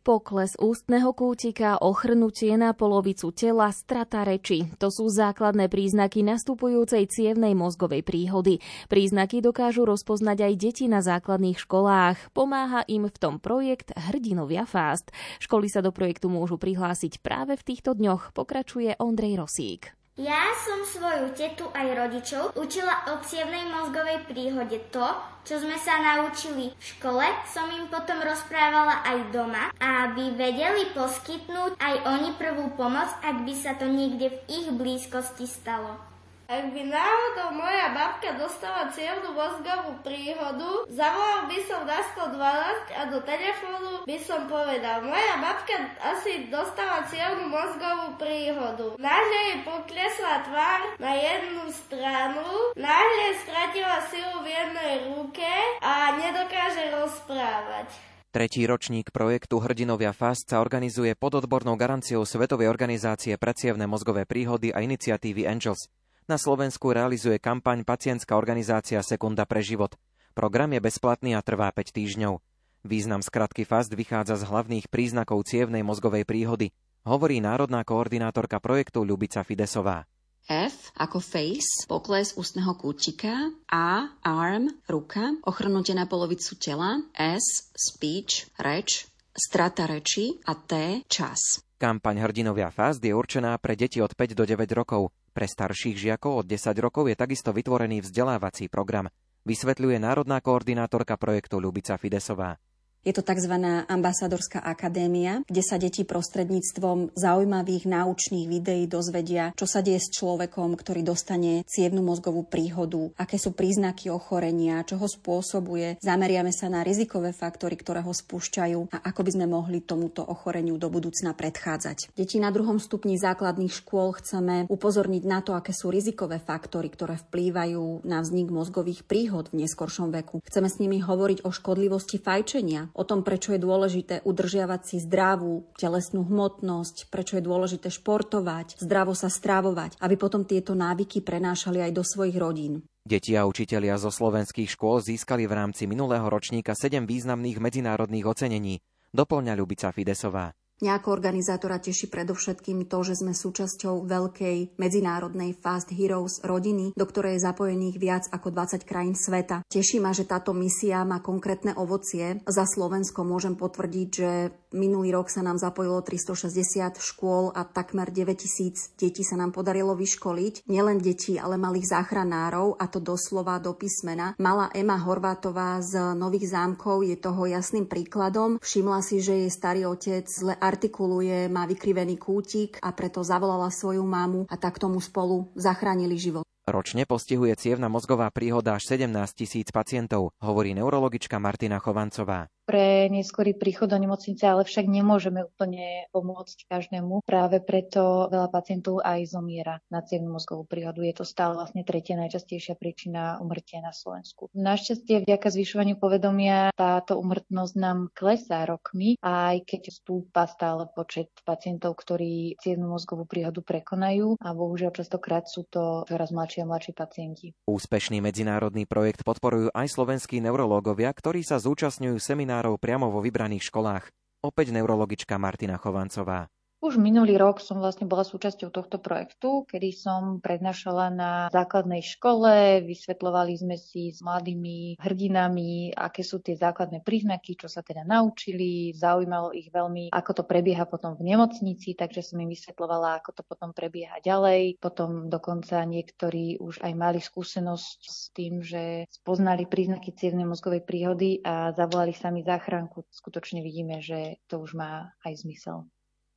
Pokles 0.03 0.59
ústneho 0.59 1.15
kútika, 1.15 1.79
ochrnutie 1.79 2.59
na 2.59 2.75
polovicu 2.75 3.31
tela, 3.31 3.71
strata 3.71 4.27
reči. 4.27 4.67
To 4.83 4.91
sú 4.91 5.07
základné 5.07 5.71
príznaky 5.71 6.27
nastupujúcej 6.27 7.07
cievnej 7.07 7.55
mozgovej 7.55 8.03
príhody. 8.03 8.59
Príznaky 8.91 9.39
dokážu 9.39 9.87
rozpoznať 9.87 10.51
aj 10.51 10.55
deti 10.59 10.91
na 10.91 11.07
základných 11.07 11.55
školách. 11.55 12.35
Pomáha 12.35 12.83
im 12.91 13.07
v 13.07 13.15
tom 13.15 13.39
projekt 13.39 13.95
Hrdinovia 13.95 14.67
Fast. 14.67 15.15
Školy 15.39 15.71
sa 15.71 15.87
do 15.87 15.95
projektu 15.95 16.27
môžu 16.27 16.59
prihlásiť 16.59 17.23
práve 17.23 17.55
v 17.55 17.63
týchto 17.63 17.95
dňoch, 17.95 18.35
pokračuje 18.35 18.99
Ondrej 18.99 19.39
Rosík. 19.39 20.02
Ja 20.21 20.53
som 20.61 20.85
svoju 20.85 21.33
tetu 21.33 21.73
aj 21.73 21.89
rodičov 21.97 22.53
učila 22.53 23.17
o 23.17 23.25
cievnej 23.25 23.65
mozgovej 23.73 24.21
príhode. 24.29 24.77
To, 24.93 25.09
čo 25.41 25.57
sme 25.57 25.81
sa 25.81 26.05
naučili 26.05 26.69
v 26.69 26.83
škole, 26.85 27.25
som 27.49 27.65
im 27.73 27.89
potom 27.89 28.21
rozprávala 28.21 29.01
aj 29.09 29.33
doma, 29.33 29.73
aby 29.81 30.37
vedeli 30.37 30.93
poskytnúť 30.93 31.81
aj 31.81 31.95
oni 32.05 32.37
prvú 32.37 32.77
pomoc, 32.77 33.09
ak 33.25 33.41
by 33.41 33.55
sa 33.57 33.73
to 33.81 33.89
niekde 33.89 34.37
v 34.37 34.39
ich 34.53 34.69
blízkosti 34.69 35.49
stalo. 35.49 36.12
Ak 36.53 36.69
by 36.69 36.85
náhodou 36.85 37.57
moja 37.57 37.97
babka 37.97 38.37
dostala 38.37 38.93
cievnu 38.93 39.33
mozgovú 39.33 39.97
príhodu, 40.05 40.85
zavolal 40.93 41.49
by 41.49 41.59
som 41.65 41.81
na 41.89 42.05
112 42.13 42.93
a 42.93 43.03
do 43.09 43.25
telefónu 43.25 44.05
by 44.05 44.19
som 44.21 44.45
povedal, 44.53 45.01
moja 45.01 45.41
babka 45.41 45.81
asi 46.05 46.53
dostala 46.53 47.09
cievnu 47.09 47.49
mozgovú 47.49 48.21
príhodu. 48.21 49.01
Náhle 49.01 49.39
jej 49.49 49.59
poklesla 49.65 50.45
tvár 50.45 50.81
na 51.01 51.17
jednu 51.17 51.73
stranu, 51.73 52.45
náhle 52.77 53.27
stratila 53.49 54.05
silu 54.13 54.45
v 54.45 54.53
jednej 54.53 54.95
ruke 55.09 55.53
a 55.81 56.21
nedokáže 56.21 56.85
rozprávať. 56.93 57.89
Tretí 58.29 58.69
ročník 58.69 59.09
projektu 59.09 59.57
Hrdinovia 59.57 60.13
FAST 60.13 60.53
sa 60.53 60.61
organizuje 60.61 61.17
pod 61.17 61.41
odbornou 61.41 61.81
garanciou 61.81 62.29
Svetovej 62.29 62.69
organizácie 62.69 63.41
pre 63.41 63.57
cievne 63.57 63.89
mozgové 63.89 64.29
príhody 64.29 64.69
a 64.69 64.85
iniciatívy 64.85 65.49
Angels. 65.49 65.89
Na 66.33 66.41
Slovensku 66.41 66.97
realizuje 66.97 67.37
kampaň 67.37 67.85
pacientská 67.85 68.41
organizácia 68.41 68.97
Sekunda 69.05 69.45
pre 69.45 69.61
život. 69.61 70.01
Program 70.33 70.73
je 70.73 70.81
bezplatný 70.81 71.37
a 71.37 71.45
trvá 71.45 71.69
5 71.69 71.93
týždňov. 71.93 72.41
Význam 72.89 73.21
skratky 73.21 73.69
FAST 73.69 73.93
vychádza 73.93 74.41
z 74.41 74.49
hlavných 74.49 74.89
príznakov 74.89 75.45
cievnej 75.45 75.85
mozgovej 75.85 76.25
príhody, 76.25 76.73
hovorí 77.05 77.45
národná 77.45 77.85
koordinátorka 77.85 78.65
projektu 78.65 79.05
Ľubica 79.05 79.45
Fidesová. 79.45 80.09
F 80.49 80.89
ako 80.97 81.21
face, 81.21 81.85
pokles 81.85 82.33
ústneho 82.33 82.81
kúčika, 82.81 83.53
A 83.69 84.17
arm, 84.25 84.73
ruka, 84.89 85.37
ochrnutie 85.45 85.93
na 85.93 86.09
polovicu 86.09 86.57
tela, 86.57 86.97
S 87.13 87.77
speech, 87.77 88.49
reč, 88.57 89.05
strata 89.37 89.85
reči 89.85 90.41
a 90.49 90.57
T 90.57 91.05
čas. 91.13 91.61
Kampaň 91.77 92.25
Hrdinovia 92.25 92.73
FAST 92.73 93.05
je 93.05 93.13
určená 93.13 93.53
pre 93.61 93.77
deti 93.77 94.01
od 94.01 94.17
5 94.17 94.33
do 94.33 94.49
9 94.49 94.65
rokov. 94.73 95.13
Pre 95.33 95.49
starších 95.49 95.97
žiakov 95.97 96.45
od 96.45 96.47
10 96.47 96.77
rokov 96.77 97.09
je 97.09 97.17
takisto 97.17 97.57
vytvorený 97.57 98.05
vzdelávací 98.05 98.69
program, 98.69 99.09
vysvetľuje 99.49 99.97
národná 99.97 100.45
koordinátorka 100.45 101.17
projektu 101.17 101.57
Ľubica 101.57 101.97
Fidesová. 101.97 102.61
Je 103.03 103.11
to 103.11 103.27
tzv. 103.27 103.51
ambasadorská 103.91 104.63
akadémia, 104.63 105.43
kde 105.51 105.63
sa 105.67 105.75
deti 105.75 106.07
prostredníctvom 106.07 107.19
zaujímavých 107.19 107.91
náučných 107.91 108.47
videí 108.47 108.87
dozvedia, 108.87 109.51
čo 109.59 109.67
sa 109.67 109.83
deje 109.83 109.99
s 109.99 110.15
človekom, 110.15 110.79
ktorý 110.79 111.03
dostane 111.03 111.67
cievnu 111.67 111.99
mozgovú 111.99 112.47
príhodu, 112.47 113.11
aké 113.19 113.43
sú 113.43 113.59
príznaky 113.59 114.07
ochorenia, 114.07 114.87
čo 114.87 115.03
ho 115.03 115.11
spôsobuje. 115.11 115.99
Zameriame 115.99 116.55
sa 116.55 116.71
na 116.71 116.87
rizikové 116.87 117.35
faktory, 117.35 117.75
ktoré 117.75 118.07
ho 118.07 118.15
spúšťajú 118.15 118.95
a 118.95 118.99
ako 119.11 119.21
by 119.27 119.31
sme 119.35 119.47
mohli 119.51 119.83
tomuto 119.83 120.23
ochoreniu 120.23 120.79
do 120.79 120.87
budúcna 120.87 121.35
predchádzať. 121.35 122.15
Deti 122.15 122.39
na 122.39 122.55
druhom 122.55 122.79
stupni 122.79 123.19
základných 123.19 123.83
škôl 123.83 124.15
chceme 124.23 124.71
upozorniť 124.71 125.27
na 125.27 125.43
to, 125.43 125.59
aké 125.59 125.75
sú 125.75 125.91
rizikové 125.91 126.39
faktory, 126.39 126.87
ktoré 126.87 127.19
vplývajú 127.19 128.07
na 128.07 128.23
vznik 128.23 128.47
mozgových 128.47 129.03
príhod 129.03 129.51
v 129.51 129.67
neskoršom 129.67 130.15
veku. 130.15 130.39
Chceme 130.47 130.71
s 130.71 130.79
nimi 130.79 131.03
hovoriť 131.03 131.43
o 131.43 131.51
škodlivosti 131.51 132.23
fajčenia, 132.23 132.92
o 132.93 133.03
tom, 133.03 133.25
prečo 133.25 133.53
je 133.53 133.61
dôležité 133.61 134.21
udržiavať 134.25 134.81
si 134.85 134.97
zdravú 135.03 135.69
telesnú 135.77 136.25
hmotnosť, 136.25 137.09
prečo 137.09 137.37
je 137.41 137.45
dôležité 137.45 137.89
športovať, 137.91 138.81
zdravo 138.81 139.13
sa 139.17 139.33
strávovať, 139.33 139.97
aby 140.01 140.15
potom 140.21 140.45
tieto 140.45 140.77
návyky 140.77 141.25
prenášali 141.25 141.83
aj 141.83 141.93
do 141.93 142.05
svojich 142.05 142.37
rodín. 142.37 142.85
Deti 143.03 143.35
a 143.35 143.43
učitelia 143.51 143.99
zo 143.99 144.15
slovenských 144.15 144.71
škôl 144.79 145.03
získali 145.03 145.51
v 145.51 145.59
rámci 145.59 145.91
minulého 145.91 146.23
ročníka 146.31 146.71
7 146.79 147.03
významných 147.03 147.59
medzinárodných 147.59 148.27
ocenení, 148.31 148.79
doplňa 149.11 149.59
Ľubica 149.59 149.91
Fidesová. 149.91 150.55
Mňa 150.83 150.99
ako 150.99 151.15
organizátora 151.15 151.79
teší 151.79 152.11
predovšetkým 152.11 152.91
to, 152.91 153.07
že 153.07 153.23
sme 153.23 153.39
súčasťou 153.39 154.03
veľkej 154.03 154.83
medzinárodnej 154.83 155.55
Fast 155.55 155.95
Heroes 155.95 156.43
rodiny, 156.43 156.99
do 156.99 157.07
ktorej 157.07 157.39
je 157.39 157.47
zapojených 157.47 157.97
viac 158.03 158.25
ako 158.35 158.51
20 158.51 158.83
krajín 158.83 159.15
sveta. 159.15 159.63
Teší 159.71 160.03
ma, 160.03 160.11
že 160.11 160.27
táto 160.27 160.51
misia 160.51 161.07
má 161.07 161.23
konkrétne 161.23 161.71
ovocie. 161.79 162.43
Za 162.51 162.67
Slovensko 162.67 163.23
môžem 163.23 163.55
potvrdiť, 163.55 164.09
že 164.11 164.51
minulý 164.75 165.15
rok 165.15 165.31
sa 165.31 165.47
nám 165.47 165.63
zapojilo 165.63 166.03
360 166.03 166.99
škôl 166.99 167.55
a 167.55 167.63
takmer 167.63 168.11
9000 168.11 168.99
detí 168.99 169.23
sa 169.23 169.39
nám 169.39 169.55
podarilo 169.55 169.95
vyškoliť. 169.95 170.67
Nielen 170.67 170.99
detí, 170.99 171.39
ale 171.39 171.63
malých 171.63 171.95
záchranárov 171.95 172.75
a 172.75 172.91
to 172.91 172.99
doslova 172.99 173.63
do 173.63 173.71
písmena. 173.79 174.35
Mala 174.43 174.67
Ema 174.75 174.99
Horvátová 174.99 175.79
z 175.79 176.19
Nových 176.19 176.51
zámkov 176.51 177.07
je 177.07 177.15
toho 177.23 177.47
jasným 177.47 177.87
príkladom. 177.87 178.59
Všimla 178.59 178.99
si, 179.05 179.23
že 179.23 179.47
jej 179.47 179.53
starý 179.53 179.87
otec 179.87 180.27
zle 180.27 180.59
artikuluje, 180.73 181.53
má 181.53 181.69
vykrivený 181.69 182.17
kútik 182.17 182.81
a 182.81 182.97
preto 182.97 183.21
zavolala 183.21 183.69
svoju 183.69 184.01
mamu 184.01 184.49
a 184.49 184.57
tak 184.57 184.81
tomu 184.81 184.97
spolu 185.05 185.53
zachránili 185.53 186.17
život. 186.17 186.49
Ročne 186.63 187.05
postihuje 187.05 187.59
cievna 187.59 187.91
mozgová 187.91 188.31
príhoda 188.31 188.79
až 188.79 188.87
17 188.95 189.11
tisíc 189.35 189.69
pacientov, 189.75 190.31
hovorí 190.39 190.73
neurologička 190.79 191.43
Martina 191.43 191.83
Chovancová 191.83 192.47
pre 192.73 193.13
neskorý 193.13 193.53
príchod 193.53 193.85
do 193.85 194.01
nemocnice, 194.01 194.49
ale 194.49 194.65
však 194.65 194.89
nemôžeme 194.89 195.45
úplne 195.45 196.09
pomôcť 196.09 196.65
každému. 196.73 197.21
Práve 197.29 197.61
preto 197.61 198.33
veľa 198.33 198.49
pacientov 198.49 199.05
aj 199.05 199.29
zomiera 199.29 199.85
na 199.93 200.01
cievnú 200.01 200.41
mozgovú 200.41 200.65
príhodu. 200.65 201.05
Je 201.05 201.13
to 201.13 201.29
stále 201.29 201.53
vlastne 201.53 201.85
tretia 201.85 202.17
najčastejšia 202.17 202.81
príčina 202.81 203.37
umrtia 203.45 203.85
na 203.85 203.93
Slovensku. 203.93 204.49
Našťastie 204.57 205.29
vďaka 205.29 205.53
zvyšovaniu 205.53 206.01
povedomia 206.01 206.73
táto 206.73 207.21
umrtnosť 207.21 207.75
nám 207.77 208.09
klesá 208.17 208.65
rokmi, 208.65 209.21
aj 209.21 209.69
keď 209.69 209.93
stúpa 209.93 210.49
stále 210.49 210.89
počet 210.97 211.29
pacientov, 211.45 212.01
ktorí 212.01 212.57
cievnú 212.57 212.97
mozgovú 212.97 213.29
príhodu 213.29 213.61
prekonajú 213.61 214.41
a 214.41 214.49
bohužiaľ 214.57 214.97
častokrát 214.97 215.45
sú 215.45 215.69
to 215.69 216.09
čoraz 216.09 216.33
mladší 216.33 216.65
a 216.65 216.69
mladší 216.73 216.97
pacienti. 216.97 217.53
Úspešný 217.69 218.25
medzinárodný 218.25 218.89
projekt 218.89 219.29
podporujú 219.29 219.69
aj 219.77 219.93
slovenskí 219.93 220.41
neurológovia, 220.41 221.13
ktorí 221.13 221.45
sa 221.45 221.61
zúčastňujú 221.61 222.17
seminárov 222.17 222.62
seminárov 222.63 222.79
priamo 222.79 223.11
vo 223.11 223.19
vybraných 223.19 223.67
školách. 223.75 224.07
Opäť 224.47 224.71
neurologička 224.71 225.35
Martina 225.35 225.75
Chovancová. 225.83 226.47
Už 226.83 226.99
minulý 226.99 227.39
rok 227.39 227.63
som 227.63 227.79
vlastne 227.79 228.11
bola 228.11 228.27
súčasťou 228.27 228.75
tohto 228.75 228.99
projektu, 228.99 229.63
kedy 229.71 229.95
som 229.95 230.43
prednášala 230.43 231.15
na 231.15 231.31
základnej 231.55 232.03
škole, 232.03 232.83
vysvetľovali 232.83 233.55
sme 233.55 233.79
si 233.79 234.11
s 234.11 234.19
mladými 234.19 234.99
hrdinami, 234.99 235.95
aké 235.95 236.27
sú 236.27 236.43
tie 236.43 236.59
základné 236.59 237.07
príznaky, 237.07 237.55
čo 237.55 237.71
sa 237.71 237.87
teda 237.87 238.03
naučili, 238.03 238.91
zaujímalo 238.99 239.55
ich 239.55 239.71
veľmi, 239.71 240.11
ako 240.11 240.31
to 240.33 240.43
prebieha 240.43 240.83
potom 240.83 241.15
v 241.15 241.23
nemocnici, 241.31 241.95
takže 241.95 242.19
som 242.19 242.43
im 242.43 242.51
vysvetľovala, 242.51 243.23
ako 243.23 243.31
to 243.31 243.43
potom 243.47 243.71
prebieha 243.71 244.19
ďalej. 244.19 244.83
Potom 244.83 245.31
dokonca 245.31 245.87
niektorí 245.87 246.59
už 246.59 246.83
aj 246.83 246.93
mali 246.99 247.23
skúsenosť 247.23 247.99
s 248.03 248.35
tým, 248.35 248.59
že 248.59 249.07
spoznali 249.07 249.71
príznaky 249.71 250.19
cievnej 250.19 250.51
mozgovej 250.51 250.83
príhody 250.83 251.47
a 251.47 251.71
zavolali 251.79 252.11
sami 252.11 252.43
záchranku. 252.43 253.07
Skutočne 253.07 253.63
vidíme, 253.63 254.03
že 254.03 254.43
to 254.51 254.59
už 254.59 254.75
má 254.75 255.15
aj 255.23 255.47
zmysel. 255.47 255.87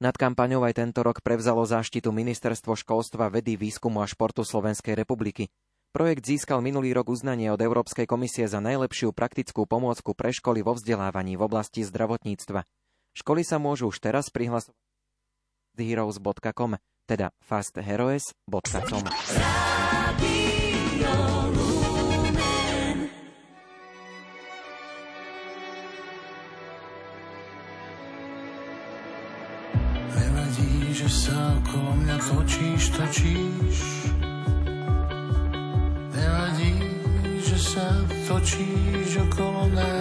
Nad 0.03 0.19
kampaňou 0.19 0.67
aj 0.67 0.75
tento 0.75 0.99
rok 0.99 1.23
prevzalo 1.23 1.63
záštitu 1.63 2.11
Ministerstvo 2.11 2.75
školstva, 2.75 3.31
vedy, 3.31 3.55
výskumu 3.55 4.03
a 4.03 4.07
športu 4.07 4.43
Slovenskej 4.43 4.91
republiky. 4.91 5.47
Projekt 5.95 6.27
získal 6.27 6.59
minulý 6.59 6.91
rok 6.91 7.07
uznanie 7.07 7.47
od 7.55 7.63
Európskej 7.63 8.03
komisie 8.03 8.51
za 8.51 8.59
najlepšiu 8.59 9.15
praktickú 9.15 9.63
pomôcku 9.63 10.11
pre 10.11 10.35
školy 10.35 10.59
vo 10.59 10.75
vzdelávaní 10.75 11.39
v 11.39 11.47
oblasti 11.47 11.87
zdravotníctva. 11.87 12.67
Školy 13.15 13.47
sa 13.47 13.55
môžu 13.63 13.87
už 13.87 14.03
teraz 14.03 14.27
prihlasovať 14.27 14.75
heroes.com, 15.79 16.75
teda 17.07 17.31
fastheroes.com. 17.39 19.03
že 30.95 31.11
sa 31.11 31.51
okolo 31.59 31.91
mňa 32.07 32.15
točíš, 32.23 32.95
točíš. 32.95 34.07
Nevadí, 36.15 36.71
že 37.43 37.57
sa 37.59 37.99
točíš 38.23 39.19
okolo 39.27 39.75
nás. 39.75 39.91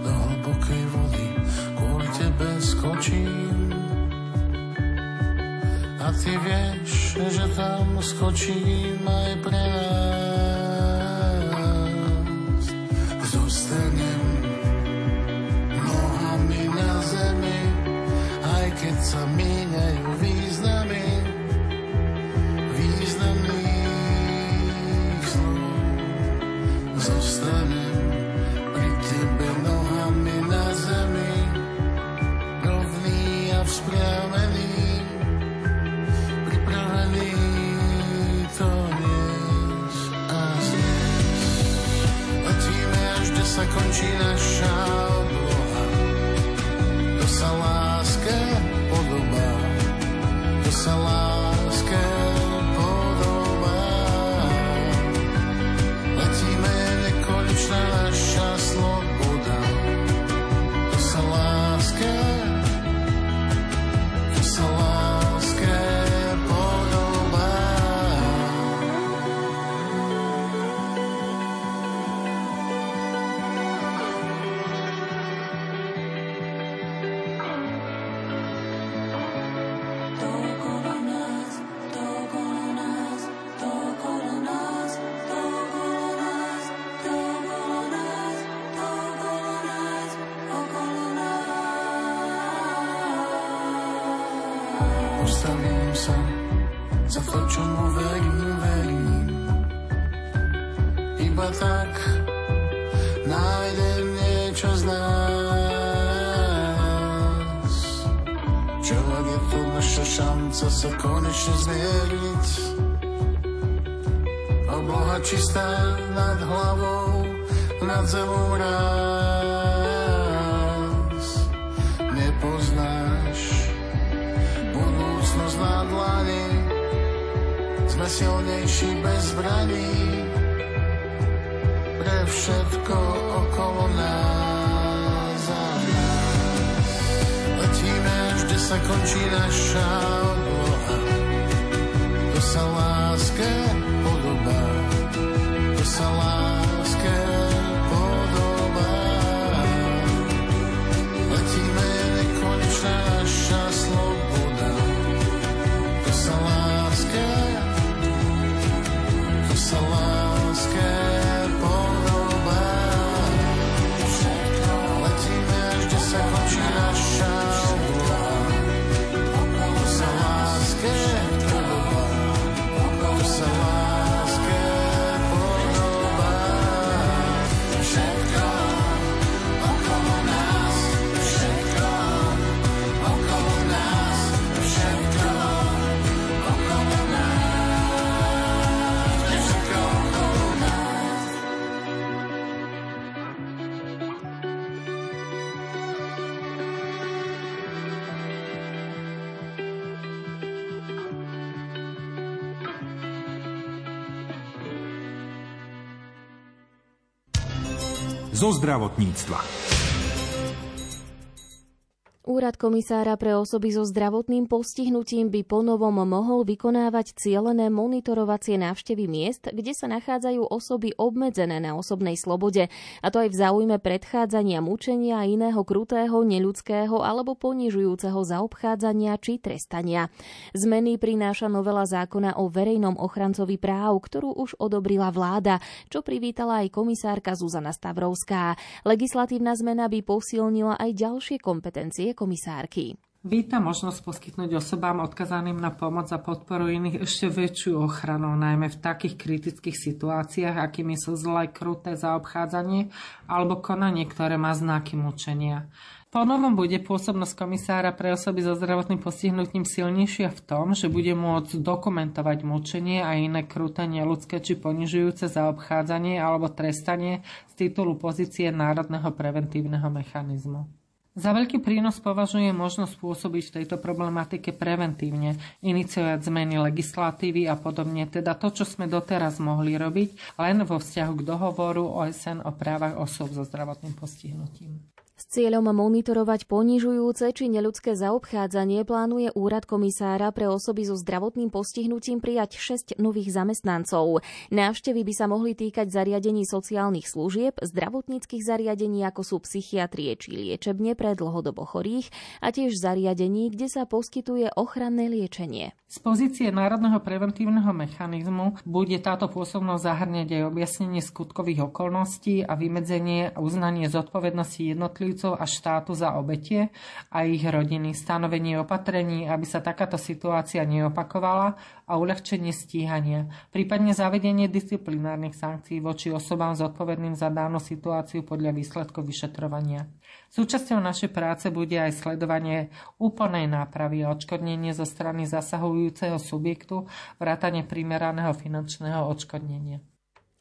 Do 0.00 0.08
hlbokej 0.08 0.84
vody 0.88 1.28
kvôli 1.76 2.08
tebe 2.16 2.48
skočím. 2.64 3.76
A 6.00 6.08
ty 6.16 6.32
vieš, 6.32 7.20
že 7.28 7.44
tam 7.52 8.00
skočím 8.00 9.04
aj 9.04 9.30
pre 9.44 9.60
nás 9.60 10.51
Aj 19.02 19.26
keď 19.34 19.61
Postavím 95.32 95.96
sa 95.96 96.12
za 97.08 97.24
to, 97.24 97.40
čomu 97.48 97.96
verím, 97.96 98.52
verím. 98.60 99.32
Iba 101.24 101.48
tak 101.56 101.88
nájdem 103.24 104.12
niečo 104.12 104.68
z 104.76 104.92
nás. 104.92 105.32
Čo 108.84 108.92
ak 109.00 109.24
je 109.24 109.40
to 109.48 109.60
naša 109.72 110.04
šanca 110.04 110.68
sa 110.68 110.90
konečne 111.00 111.54
zmieriť? 111.64 112.76
Obloha 114.68 115.16
čistá 115.24 115.96
nad 116.12 116.44
hlavou, 116.44 117.24
nad 117.80 118.04
zemou 118.04 118.60
raz. 118.60 119.11
Sme 128.02 128.10
silnejší 128.18 128.98
bez 128.98 129.30
zbraní. 129.30 130.26
Pre 132.02 132.18
všetko 132.26 132.98
okolo 133.46 133.86
nás 133.94 135.42
a 135.46 135.66
nás. 135.86 136.90
Letíme 137.62 138.18
kde 138.42 138.58
sa 138.58 138.74
končí 138.90 139.22
naša 139.30 139.90
obloha. 140.18 140.98
To 142.34 142.40
sa 142.42 142.62
láske 142.74 143.50
podobá. 144.02 144.62
To 145.78 145.84
sa 145.86 146.06
láske 146.10 146.41
Zo 208.42 208.50
zdravotníctva. 208.58 209.38
Úrad 212.42 212.58
komisára 212.58 213.14
pre 213.14 213.38
osoby 213.38 213.70
so 213.70 213.86
zdravotným 213.86 214.50
postihnutím 214.50 215.30
by 215.30 215.46
ponovom 215.46 216.02
mohol 216.02 216.42
vykonávať 216.42 217.14
cielené 217.14 217.70
monitorovacie 217.70 218.58
návštevy 218.58 219.06
miest, 219.06 219.46
kde 219.46 219.70
sa 219.70 219.86
nachádzajú 219.86 220.50
osoby 220.50 220.90
obmedzené 220.98 221.62
na 221.62 221.78
osobnej 221.78 222.18
slobode, 222.18 222.66
a 222.98 223.06
to 223.14 223.22
aj 223.22 223.30
v 223.30 223.38
záujme 223.38 223.78
predchádzania 223.78 224.58
mučenia 224.58 225.22
a 225.22 225.28
iného 225.30 225.62
krutého, 225.62 226.18
neľudského 226.26 226.98
alebo 226.98 227.38
ponižujúceho 227.38 228.18
zaobchádzania 228.26 229.14
či 229.22 229.38
trestania. 229.38 230.10
Zmeny 230.50 230.98
prináša 230.98 231.46
novela 231.46 231.86
zákona 231.86 232.42
o 232.42 232.50
verejnom 232.50 232.98
ochrancovi 232.98 233.54
práv, 233.54 234.02
ktorú 234.02 234.34
už 234.34 234.58
odobrila 234.58 235.14
vláda, 235.14 235.62
čo 235.86 236.02
privítala 236.02 236.66
aj 236.66 236.74
komisárka 236.74 237.38
Zuzana 237.38 237.70
Stavrovská. 237.70 238.58
Legislatívna 238.82 239.54
zmena 239.54 239.86
by 239.86 240.02
posilnila 240.02 240.74
aj 240.82 240.90
ďalšie 240.90 241.38
kompetencie 241.38 242.18
komisárky. 242.32 242.96
Víta 243.22 243.62
možnosť 243.62 244.02
poskytnúť 244.02 244.58
osobám 244.58 244.98
odkazaným 244.98 245.54
na 245.54 245.70
pomoc 245.70 246.10
a 246.10 246.18
podporu 246.18 246.66
iných 246.66 247.06
ešte 247.06 247.30
väčšiu 247.30 247.78
ochranu, 247.78 248.34
najmä 248.34 248.66
v 248.66 248.80
takých 248.82 249.14
kritických 249.14 249.78
situáciách, 249.78 250.58
akými 250.58 250.98
sú 250.98 251.14
zlé, 251.14 251.46
kruté 251.54 251.94
zaobchádzanie 251.94 252.90
alebo 253.30 253.62
konanie, 253.62 254.10
ktoré 254.10 254.34
má 254.40 254.50
znaky 254.58 254.98
mučenia. 254.98 255.70
Ponovom 256.10 256.58
bude 256.58 256.82
pôsobnosť 256.82 257.38
komisára 257.38 257.94
pre 257.94 258.10
osoby 258.10 258.42
so 258.42 258.58
zdravotným 258.58 258.98
postihnutím 258.98 259.62
silnejšia 259.70 260.34
v 260.34 260.40
tom, 260.42 260.74
že 260.74 260.90
bude 260.90 261.14
môcť 261.14 261.62
dokumentovať 261.62 262.42
mučenie 262.42 263.06
a 263.06 263.14
iné 263.14 263.46
kruté, 263.46 263.86
neludské 263.86 264.42
či 264.42 264.58
ponižujúce 264.58 265.30
zaobchádzanie 265.30 266.18
alebo 266.18 266.50
trestanie 266.50 267.22
z 267.54 267.70
titulu 267.70 267.94
pozície 268.02 268.50
Národného 268.50 269.14
preventívneho 269.14 269.86
mechanizmu. 269.94 270.81
Za 271.12 271.36
veľký 271.36 271.60
prínos 271.60 272.00
považuje 272.00 272.56
možnosť 272.56 272.96
pôsobiť 272.96 273.44
v 273.44 273.54
tejto 273.60 273.76
problematike 273.76 274.48
preventívne, 274.56 275.36
iniciovať 275.60 276.24
zmeny 276.24 276.56
legislatívy 276.56 277.44
a 277.52 277.56
podobne, 277.60 278.08
teda 278.08 278.32
to, 278.32 278.48
čo 278.48 278.64
sme 278.64 278.88
doteraz 278.88 279.36
mohli 279.36 279.76
robiť, 279.76 280.40
len 280.40 280.64
vo 280.64 280.80
vzťahu 280.80 281.12
k 281.20 281.26
dohovoru 281.28 281.84
OSN 281.84 282.40
o 282.48 282.56
právach 282.56 282.96
osôb 282.96 283.28
so 283.36 283.44
zdravotným 283.44 283.92
postihnutím. 283.92 284.91
S 285.22 285.30
cieľom 285.38 285.70
monitorovať 285.70 286.50
ponižujúce 286.50 287.30
či 287.30 287.46
neľudské 287.46 287.94
zaobchádzanie 287.94 288.82
plánuje 288.82 289.30
úrad 289.38 289.70
komisára 289.70 290.34
pre 290.34 290.50
osoby 290.50 290.82
so 290.82 290.98
zdravotným 290.98 291.46
postihnutím 291.46 292.18
prijať 292.18 292.58
6 292.58 292.98
nových 292.98 293.30
zamestnancov. 293.30 294.26
Návštevy 294.50 295.06
by 295.06 295.14
sa 295.14 295.30
mohli 295.30 295.54
týkať 295.54 295.94
zariadení 295.94 296.42
sociálnych 296.42 297.06
služieb, 297.06 297.54
zdravotníckých 297.54 298.42
zariadení 298.42 299.06
ako 299.06 299.22
sú 299.22 299.36
psychiatrie 299.46 300.18
či 300.18 300.34
liečebne 300.34 300.98
pre 300.98 301.14
dlhodobo 301.14 301.70
chorých 301.70 302.10
a 302.42 302.50
tiež 302.50 302.74
zariadení, 302.74 303.54
kde 303.54 303.70
sa 303.70 303.86
poskytuje 303.86 304.50
ochranné 304.58 305.06
liečenie. 305.06 305.70
Z 305.86 306.02
pozície 306.02 306.50
Národného 306.50 306.98
preventívneho 306.98 307.70
mechanizmu 307.70 308.58
bude 308.66 308.98
táto 308.98 309.30
pôsobnosť 309.30 309.86
zahrňať 309.86 310.28
aj 310.40 310.42
objasnenie 310.50 310.98
skutkových 310.98 311.70
okolností 311.70 312.42
a 312.42 312.58
vymedzenie 312.58 313.30
a 313.30 313.38
uznanie 313.38 313.86
zodpovednosti 313.86 314.72
jednotlivých 314.72 315.11
jednotlivcov 315.12 315.36
a 315.36 315.44
štátu 315.44 315.92
za 315.92 316.16
obetie 316.16 316.72
a 317.12 317.28
ich 317.28 317.44
rodiny, 317.44 317.92
stanovenie 317.92 318.58
opatrení, 318.58 319.28
aby 319.28 319.44
sa 319.44 319.60
takáto 319.60 320.00
situácia 320.00 320.64
neopakovala 320.64 321.54
a 321.84 321.92
uľahčenie 322.00 322.50
stíhania, 322.50 323.28
prípadne 323.52 323.92
zavedenie 323.92 324.48
disciplinárnych 324.48 325.36
sankcií 325.36 325.84
voči 325.84 326.08
osobám 326.08 326.56
zodpovedným 326.56 327.12
za 327.12 327.28
danú 327.28 327.60
situáciu 327.60 328.24
podľa 328.24 328.56
výsledkov 328.56 329.04
vyšetrovania. 329.04 329.86
Súčasťou 330.32 330.80
našej 330.80 331.12
práce 331.12 331.52
bude 331.52 331.76
aj 331.76 331.92
sledovanie 331.92 332.72
úplnej 332.96 333.48
nápravy 333.48 334.04
a 334.04 334.12
odškodnenie 334.16 334.72
zo 334.72 334.88
strany 334.88 335.28
zasahujúceho 335.28 336.16
subjektu 336.16 336.88
vrátane 337.20 337.68
primeraného 337.68 338.32
finančného 338.32 339.04
odškodnenia. 339.12 339.91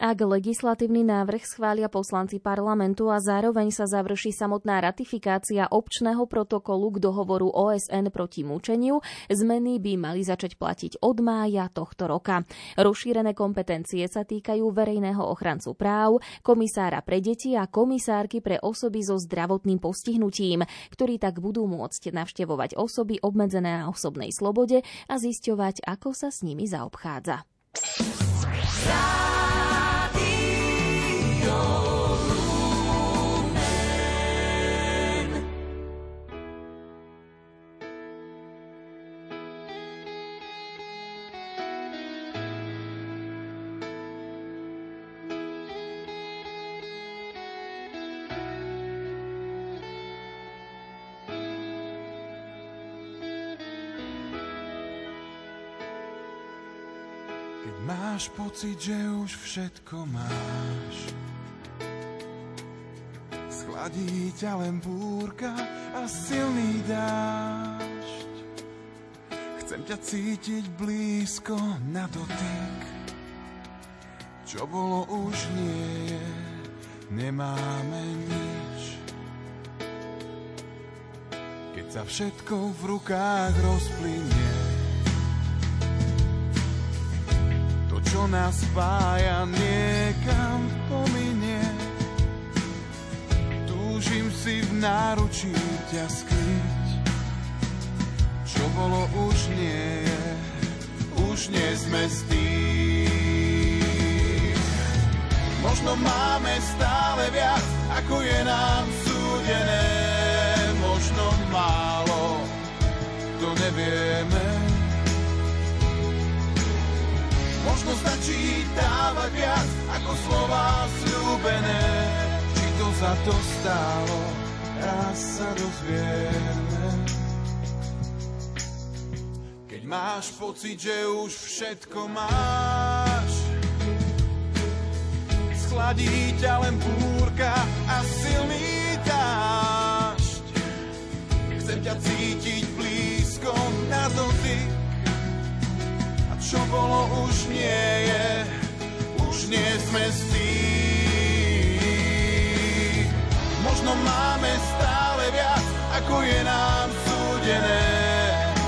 Ak 0.01 0.17
legislatívny 0.17 1.05
návrh 1.05 1.45
schvália 1.45 1.85
poslanci 1.85 2.41
parlamentu 2.41 3.13
a 3.13 3.21
zároveň 3.21 3.69
sa 3.69 3.85
završí 3.85 4.33
samotná 4.33 4.81
ratifikácia 4.81 5.69
občného 5.69 6.25
protokolu 6.25 6.97
k 6.97 7.05
dohovoru 7.05 7.45
OSN 7.53 8.09
proti 8.09 8.41
mučeniu, 8.41 8.97
zmeny 9.29 9.77
by 9.77 10.01
mali 10.01 10.25
začať 10.25 10.57
platiť 10.57 11.05
od 11.05 11.21
mája 11.21 11.69
tohto 11.69 12.09
roka. 12.09 12.41
Rozšírené 12.81 13.37
kompetencie 13.37 14.01
sa 14.09 14.25
týkajú 14.25 14.73
verejného 14.73 15.21
ochrancu 15.21 15.77
práv, 15.77 16.17
komisára 16.41 17.05
pre 17.05 17.21
deti 17.21 17.53
a 17.53 17.69
komisárky 17.69 18.41
pre 18.41 18.57
osoby 18.57 19.05
so 19.05 19.21
zdravotným 19.21 19.77
postihnutím, 19.77 20.65
ktorí 20.97 21.21
tak 21.21 21.37
budú 21.37 21.69
môcť 21.69 22.09
navštevovať 22.09 22.73
osoby 22.73 23.21
obmedzené 23.21 23.85
na 23.85 23.93
osobnej 23.93 24.33
slobode 24.33 24.81
a 24.81 25.13
zisťovať, 25.21 25.85
ako 25.85 26.17
sa 26.17 26.33
s 26.33 26.41
nimi 26.41 26.65
zaobchádza. 26.65 27.45
Pocit, 58.35 58.79
že 58.79 58.95
už 58.95 59.31
všetko 59.35 60.07
máš. 60.07 60.95
Schladí 63.51 64.31
ťa 64.35 64.57
len 64.63 64.79
búrka 64.79 65.51
a 65.91 66.07
silný 66.07 66.79
dážď. 66.87 68.35
Chcem 69.63 69.81
ťa 69.87 69.97
cítiť 69.99 70.65
blízko 70.75 71.55
na 71.91 72.07
dotyk. 72.11 72.79
Čo 74.47 74.67
bolo 74.67 75.07
už 75.07 75.35
nie 75.55 76.11
je, 76.11 76.27
nemáme 77.15 78.03
nič. 78.27 78.79
Keď 81.71 81.87
sa 81.87 82.03
všetko 82.03 82.55
v 82.75 82.81
rukách 82.95 83.53
rozplynie 83.63 84.60
čo 88.21 88.29
nás 88.29 88.53
spája, 88.53 89.49
niekam 89.49 90.69
pominie. 90.85 91.57
Túžim 93.65 94.29
si 94.29 94.61
v 94.61 94.77
náručí 94.77 95.49
ťa 95.89 96.05
skryť, 96.05 97.01
čo 98.45 98.61
bolo 98.77 99.09
už 99.25 99.37
nie 99.57 100.05
už 101.33 101.49
nie 101.49 101.69
sme 101.73 102.05
s 102.05 102.21
tým. 102.29 103.09
Možno 105.65 105.97
máme 105.97 106.53
stále 106.77 107.25
viac, 107.33 107.65
ako 108.05 108.21
je 108.21 108.39
nám 108.45 108.85
súdené, 109.01 109.97
možno 110.77 111.25
málo, 111.49 112.45
to 113.41 113.49
nevieme 113.65 114.50
Možno 117.81 117.97
stačí 117.97 118.61
dávať 118.77 119.31
viac 119.41 119.69
ako 119.89 120.11
slova 120.13 120.85
sľúbené. 121.01 121.85
Či 122.53 122.67
to 122.77 122.87
za 122.93 123.13
to 123.25 123.33
stálo, 123.57 124.19
raz 124.77 125.17
sa 125.17 125.49
dozvieme. 125.57 126.85
Keď 129.65 129.81
máš 129.89 130.29
pocit, 130.37 130.77
že 130.77 130.93
už 131.09 131.33
všetko 131.33 132.05
máš, 132.05 133.33
schladí 135.65 136.37
ťa 136.37 136.61
len 136.61 136.77
búrka 136.77 137.65
a 137.89 138.05
silný 138.05 138.93
dážď. 139.09 140.45
Chcem 141.57 141.79
ťa 141.81 141.95
cítiť 141.97 142.63
blízko 142.77 143.57
na 143.89 144.05
dotyk, 144.13 144.69
čo 146.51 146.59
bolo 146.67 147.07
už 147.31 147.47
nie 147.47 148.11
je, 148.11 148.43
už 149.23 149.47
nie 149.47 149.71
sme 149.87 150.03
tým. 150.35 150.51
Možno 153.63 153.95
máme 153.95 154.51
stále 154.59 155.31
viac, 155.31 155.63
ako 155.95 156.19
je 156.27 156.43
nám 156.43 156.91
súdené, 157.07 157.87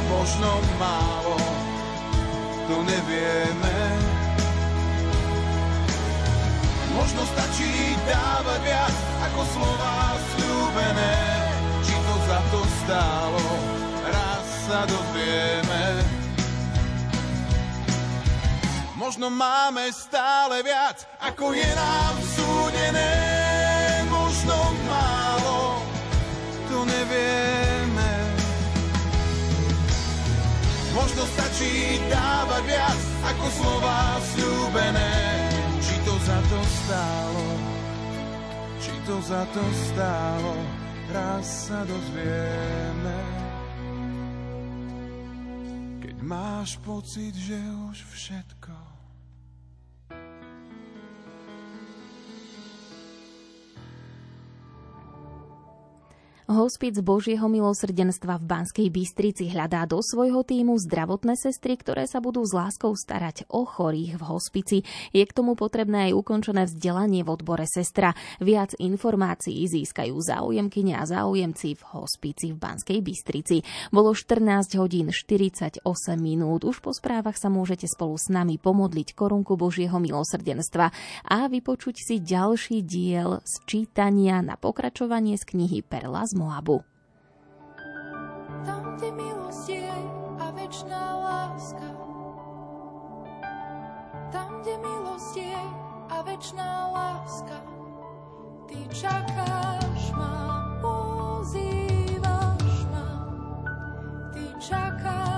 možno 0.08 0.64
málo, 0.80 1.36
to 2.72 2.88
nevieme. 2.88 3.76
Možno 6.96 7.28
stačí 7.36 8.00
dávať 8.08 8.64
viac, 8.64 8.96
ako 9.28 9.44
slova 9.60 10.16
slúbené, 10.32 11.20
či 11.84 12.00
to 12.00 12.16
za 12.32 12.40
to 12.48 12.64
stálo, 12.88 13.44
raz 14.08 14.48
sa 14.72 14.88
dozvieme. 14.88 15.63
Možno 19.14 19.30
máme 19.30 19.94
stále 19.94 20.66
viac, 20.66 21.06
ako 21.22 21.54
je 21.54 21.70
nám 21.78 22.16
súdené. 22.34 23.14
Možno 24.10 24.58
málo, 24.90 25.86
to 26.66 26.82
nevieme. 26.82 28.10
Možno 30.98 31.30
stačí 31.30 32.02
dávať 32.10 32.64
viac, 32.66 33.00
ako 33.22 33.46
slova 33.54 34.18
sľúbené. 34.34 35.14
Či 35.78 35.96
to 36.10 36.14
za 36.18 36.40
to 36.50 36.60
stálo, 36.82 37.46
či 38.82 38.94
to 39.06 39.16
za 39.30 39.44
to 39.54 39.64
stálo, 39.94 40.58
raz 41.14 41.70
sa 41.70 41.86
dozvieme. 41.86 43.18
Máš 46.26 46.82
pocit, 46.82 47.38
že 47.38 47.62
už 47.94 48.10
všetko 48.10 48.93
Hospic 56.54 57.02
Božieho 57.02 57.50
milosrdenstva 57.50 58.38
v 58.38 58.46
Banskej 58.46 58.88
Bystrici 58.94 59.50
hľadá 59.50 59.90
do 59.90 59.98
svojho 60.06 60.46
týmu 60.46 60.78
zdravotné 60.78 61.34
sestry, 61.34 61.74
ktoré 61.74 62.06
sa 62.06 62.22
budú 62.22 62.46
s 62.46 62.54
láskou 62.54 62.94
starať 62.94 63.50
o 63.50 63.66
chorých 63.66 64.22
v 64.22 64.24
hospici. 64.30 64.78
Je 65.10 65.26
k 65.26 65.34
tomu 65.34 65.58
potrebné 65.58 66.14
aj 66.14 66.14
ukončené 66.14 66.70
vzdelanie 66.70 67.26
v 67.26 67.34
odbore 67.34 67.66
sestra. 67.66 68.14
Viac 68.38 68.78
informácií 68.78 69.66
získajú 69.66 70.14
záujemkyne 70.14 70.94
a 70.94 71.10
záujemci 71.10 71.74
v 71.74 71.84
hospici 71.98 72.54
v 72.54 72.62
Banskej 72.62 73.02
Bystrici. 73.02 73.66
Bolo 73.90 74.14
14 74.14 74.78
hodín 74.78 75.10
48 75.10 75.82
minút. 76.22 76.70
Už 76.70 76.86
po 76.86 76.94
správach 76.94 77.42
sa 77.42 77.50
môžete 77.50 77.90
spolu 77.90 78.14
s 78.14 78.30
nami 78.30 78.62
pomodliť 78.62 79.18
korunku 79.18 79.58
Božieho 79.58 79.98
milosrdenstva 79.98 80.94
a 81.26 81.50
vypočuť 81.50 81.98
si 81.98 82.22
ďalší 82.22 82.86
diel 82.86 83.42
z 83.42 83.54
čítania 83.66 84.46
na 84.46 84.54
pokračovanie 84.54 85.34
z 85.42 85.50
knihy 85.50 85.82
Perla 85.82 86.30
z 86.30 86.43
Moabu. 86.44 86.84
Tam, 88.68 89.00
kde 89.00 89.16
milosť 89.16 89.66
je 89.72 89.96
a 90.44 90.52
večná 90.52 91.04
láska. 91.24 91.88
Tam, 94.28 94.60
kde 94.60 94.76
milosť 94.84 95.40
je 95.40 95.62
a 96.12 96.18
večná 96.28 96.92
láska. 96.92 97.64
Ty 98.68 98.76
čakáš 98.92 100.12
ma, 100.20 100.36
pozývaš 100.84 102.76
ma. 102.92 103.08
Ty 104.36 104.44
čakáš 104.60 105.33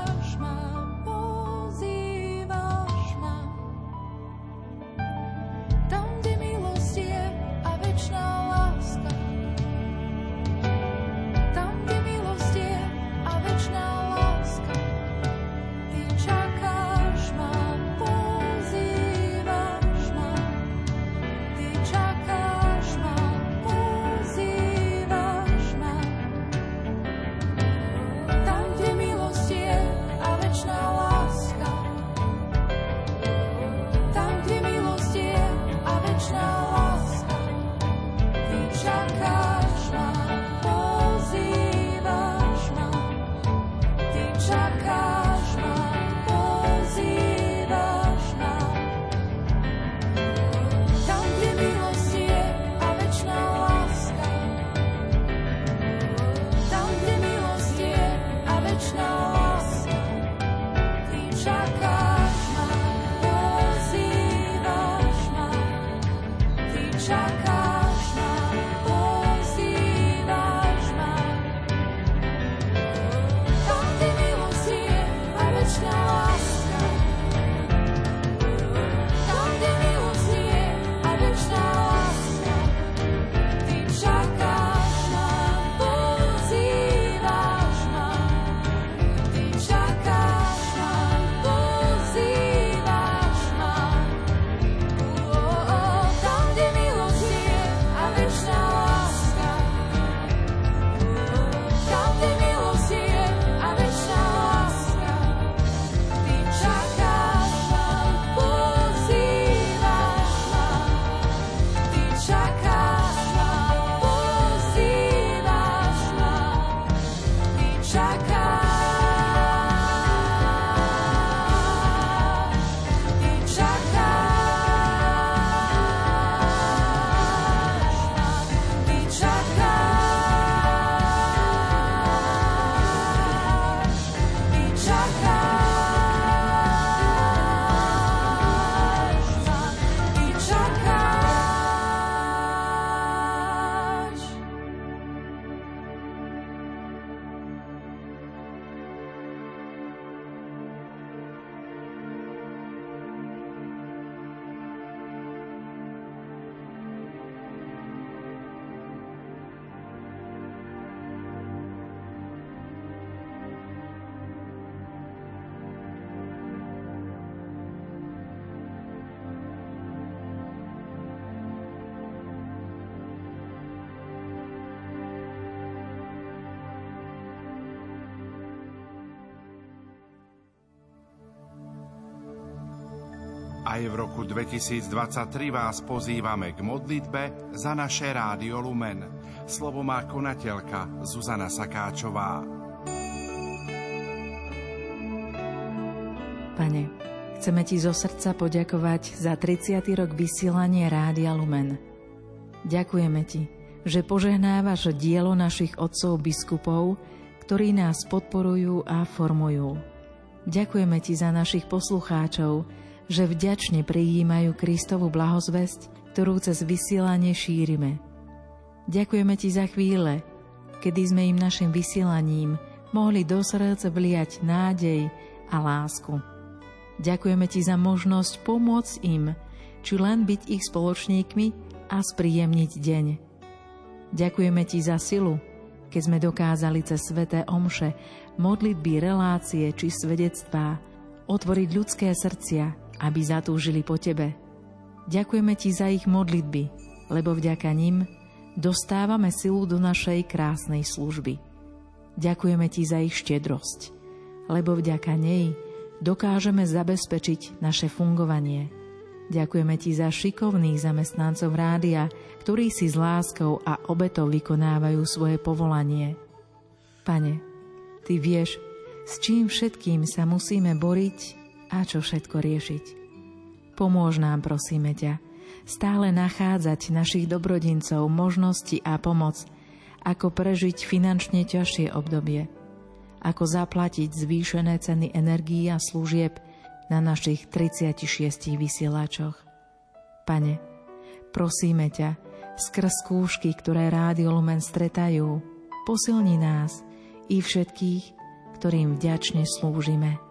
Aj 183.75 183.83
v 183.83 183.91
roku 183.91 184.23
2023 184.23 185.51
vás 185.51 185.83
pozývame 185.83 186.55
k 186.55 186.63
modlitbe 186.63 187.51
za 187.59 187.75
naše 187.75 188.07
Rádio 188.07 188.63
Lumen. 188.63 189.03
Slovo 189.43 189.83
má 189.83 189.99
konateľka 190.07 191.03
Zuzana 191.03 191.51
Sakáčová. 191.51 192.39
Pane, 196.55 196.83
chceme 197.35 197.67
Ti 197.67 197.75
zo 197.83 197.91
srdca 197.91 198.31
poďakovať 198.39 199.11
za 199.11 199.35
30. 199.35 199.83
rok 199.91 200.15
vysielania 200.15 200.87
Rádia 200.87 201.35
Lumen. 201.35 201.75
Ďakujeme 202.63 203.21
Ti, 203.27 203.43
že 203.83 204.07
požehnávaš 204.07 204.95
dielo 204.95 205.35
našich 205.35 205.75
otcov 205.75 206.23
biskupov, 206.23 206.95
ktorí 207.43 207.75
nás 207.75 208.07
podporujú 208.07 208.87
a 208.87 209.03
formujú. 209.03 209.75
Ďakujeme 210.47 210.95
Ti 211.03 211.13
za 211.19 211.35
našich 211.35 211.67
poslucháčov, 211.67 212.85
že 213.05 213.29
vďačne 213.29 213.85
prijímajú 213.85 214.57
Kristovu 214.57 215.13
blahozvesť, 215.13 215.93
ktorú 216.13 216.41
cez 216.41 216.65
vysielanie 216.65 217.35
šírime. 217.35 218.01
Ďakujeme 218.89 219.33
Ti 219.37 219.49
za 219.49 219.65
chvíle, 219.69 220.21
kedy 220.81 221.01
sme 221.09 221.23
im 221.33 221.37
našim 221.37 221.73
vysielaním 221.73 222.57
mohli 222.93 223.27
do 223.27 223.43
srdc 223.43 223.91
vliať 223.91 224.45
nádej 224.45 225.11
a 225.51 225.57
lásku. 225.59 226.21
Ďakujeme 227.03 227.45
Ti 227.49 227.59
za 227.65 227.75
možnosť 227.75 228.33
pomôcť 228.47 228.93
im, 229.03 229.35
či 229.83 229.93
len 229.99 230.23
byť 230.23 230.41
ich 230.47 230.63
spoločníkmi 230.65 231.45
a 231.91 231.99
spríjemniť 231.99 232.71
deň. 232.79 233.05
Ďakujeme 234.15 234.61
Ti 234.63 234.79
za 234.79 234.95
silu, 234.95 235.35
keď 235.91 236.01
sme 236.01 236.17
dokázali 236.23 236.79
cez 236.87 237.03
sveté 237.03 237.43
omše, 237.51 237.91
modlitby, 238.39 239.03
relácie 239.03 239.69
či 239.75 239.91
svedectvá 239.91 240.79
otvoriť 241.27 241.69
ľudské 241.73 242.07
srdcia, 242.15 242.84
aby 242.99 243.19
zatúžili 243.23 243.81
po 243.83 243.99
Tebe. 243.99 244.35
Ďakujeme 245.05 245.53
Ti 245.53 245.69
za 245.69 245.87
ich 245.91 246.09
modlitby, 246.09 246.63
lebo 247.13 247.37
vďaka 247.37 247.69
nim 247.75 248.09
dostávame 248.57 249.29
silu 249.29 249.67
do 249.69 249.77
našej 249.77 250.25
krásnej 250.25 250.81
služby. 250.81 251.37
Ďakujeme 252.15 252.65
Ti 252.71 252.81
za 252.87 252.99
ich 253.03 253.13
štedrosť, 253.13 253.91
lebo 254.47 254.73
vďaka 254.73 255.13
nej 255.19 255.53
dokážeme 255.99 256.63
zabezpečiť 256.63 257.59
naše 257.61 257.91
fungovanie. 257.91 258.71
Ďakujeme 259.29 259.75
Ti 259.75 259.91
za 259.93 260.09
šikovných 260.09 260.79
zamestnancov 260.79 261.51
rádia, 261.53 262.09
ktorí 262.45 262.69
si 262.69 262.89
s 262.89 262.95
láskou 262.95 263.61
a 263.65 263.77
obetou 263.89 264.29
vykonávajú 264.29 265.01
svoje 265.05 265.37
povolanie. 265.41 266.13
Pane, 267.05 267.41
Ty 268.05 268.13
vieš, 268.21 268.57
s 269.05 269.21
čím 269.21 269.49
všetkým 269.49 270.05
sa 270.09 270.25
musíme 270.25 270.73
boriť 270.77 271.44
a 271.75 271.83
čo 271.83 271.99
všetko 271.99 272.39
riešiť. 272.39 272.85
Pomôž 273.75 274.23
nám, 274.23 274.39
prosíme 274.39 274.95
ťa, 274.95 275.19
stále 275.67 276.15
nachádzať 276.15 276.95
našich 276.95 277.27
dobrodincov, 277.27 278.07
možnosti 278.07 278.79
a 278.87 278.95
pomoc, 278.95 279.43
ako 280.07 280.31
prežiť 280.31 280.87
finančne 280.87 281.43
ťažšie 281.43 281.91
obdobie, 281.91 282.47
ako 283.19 283.43
zaplatiť 283.43 284.15
zvýšené 284.15 284.79
ceny 284.79 285.11
energií 285.11 285.67
a 285.67 285.81
služieb 285.81 286.39
na 286.87 287.03
našich 287.03 287.49
36 287.51 288.55
vysielačoch. 288.55 289.35
Pane, 290.23 290.61
prosíme 291.35 291.91
ťa, 291.91 292.15
skrz 292.55 293.03
skúšky, 293.03 293.51
ktoré 293.51 293.91
Rádio 293.91 294.31
Lumen 294.31 294.63
stretajú, 294.63 295.43
posilni 295.83 296.39
nás 296.39 296.85
i 297.27 297.43
všetkých, 297.43 298.03
ktorým 298.61 298.95
vďačne 298.95 299.43
slúžime. 299.43 300.24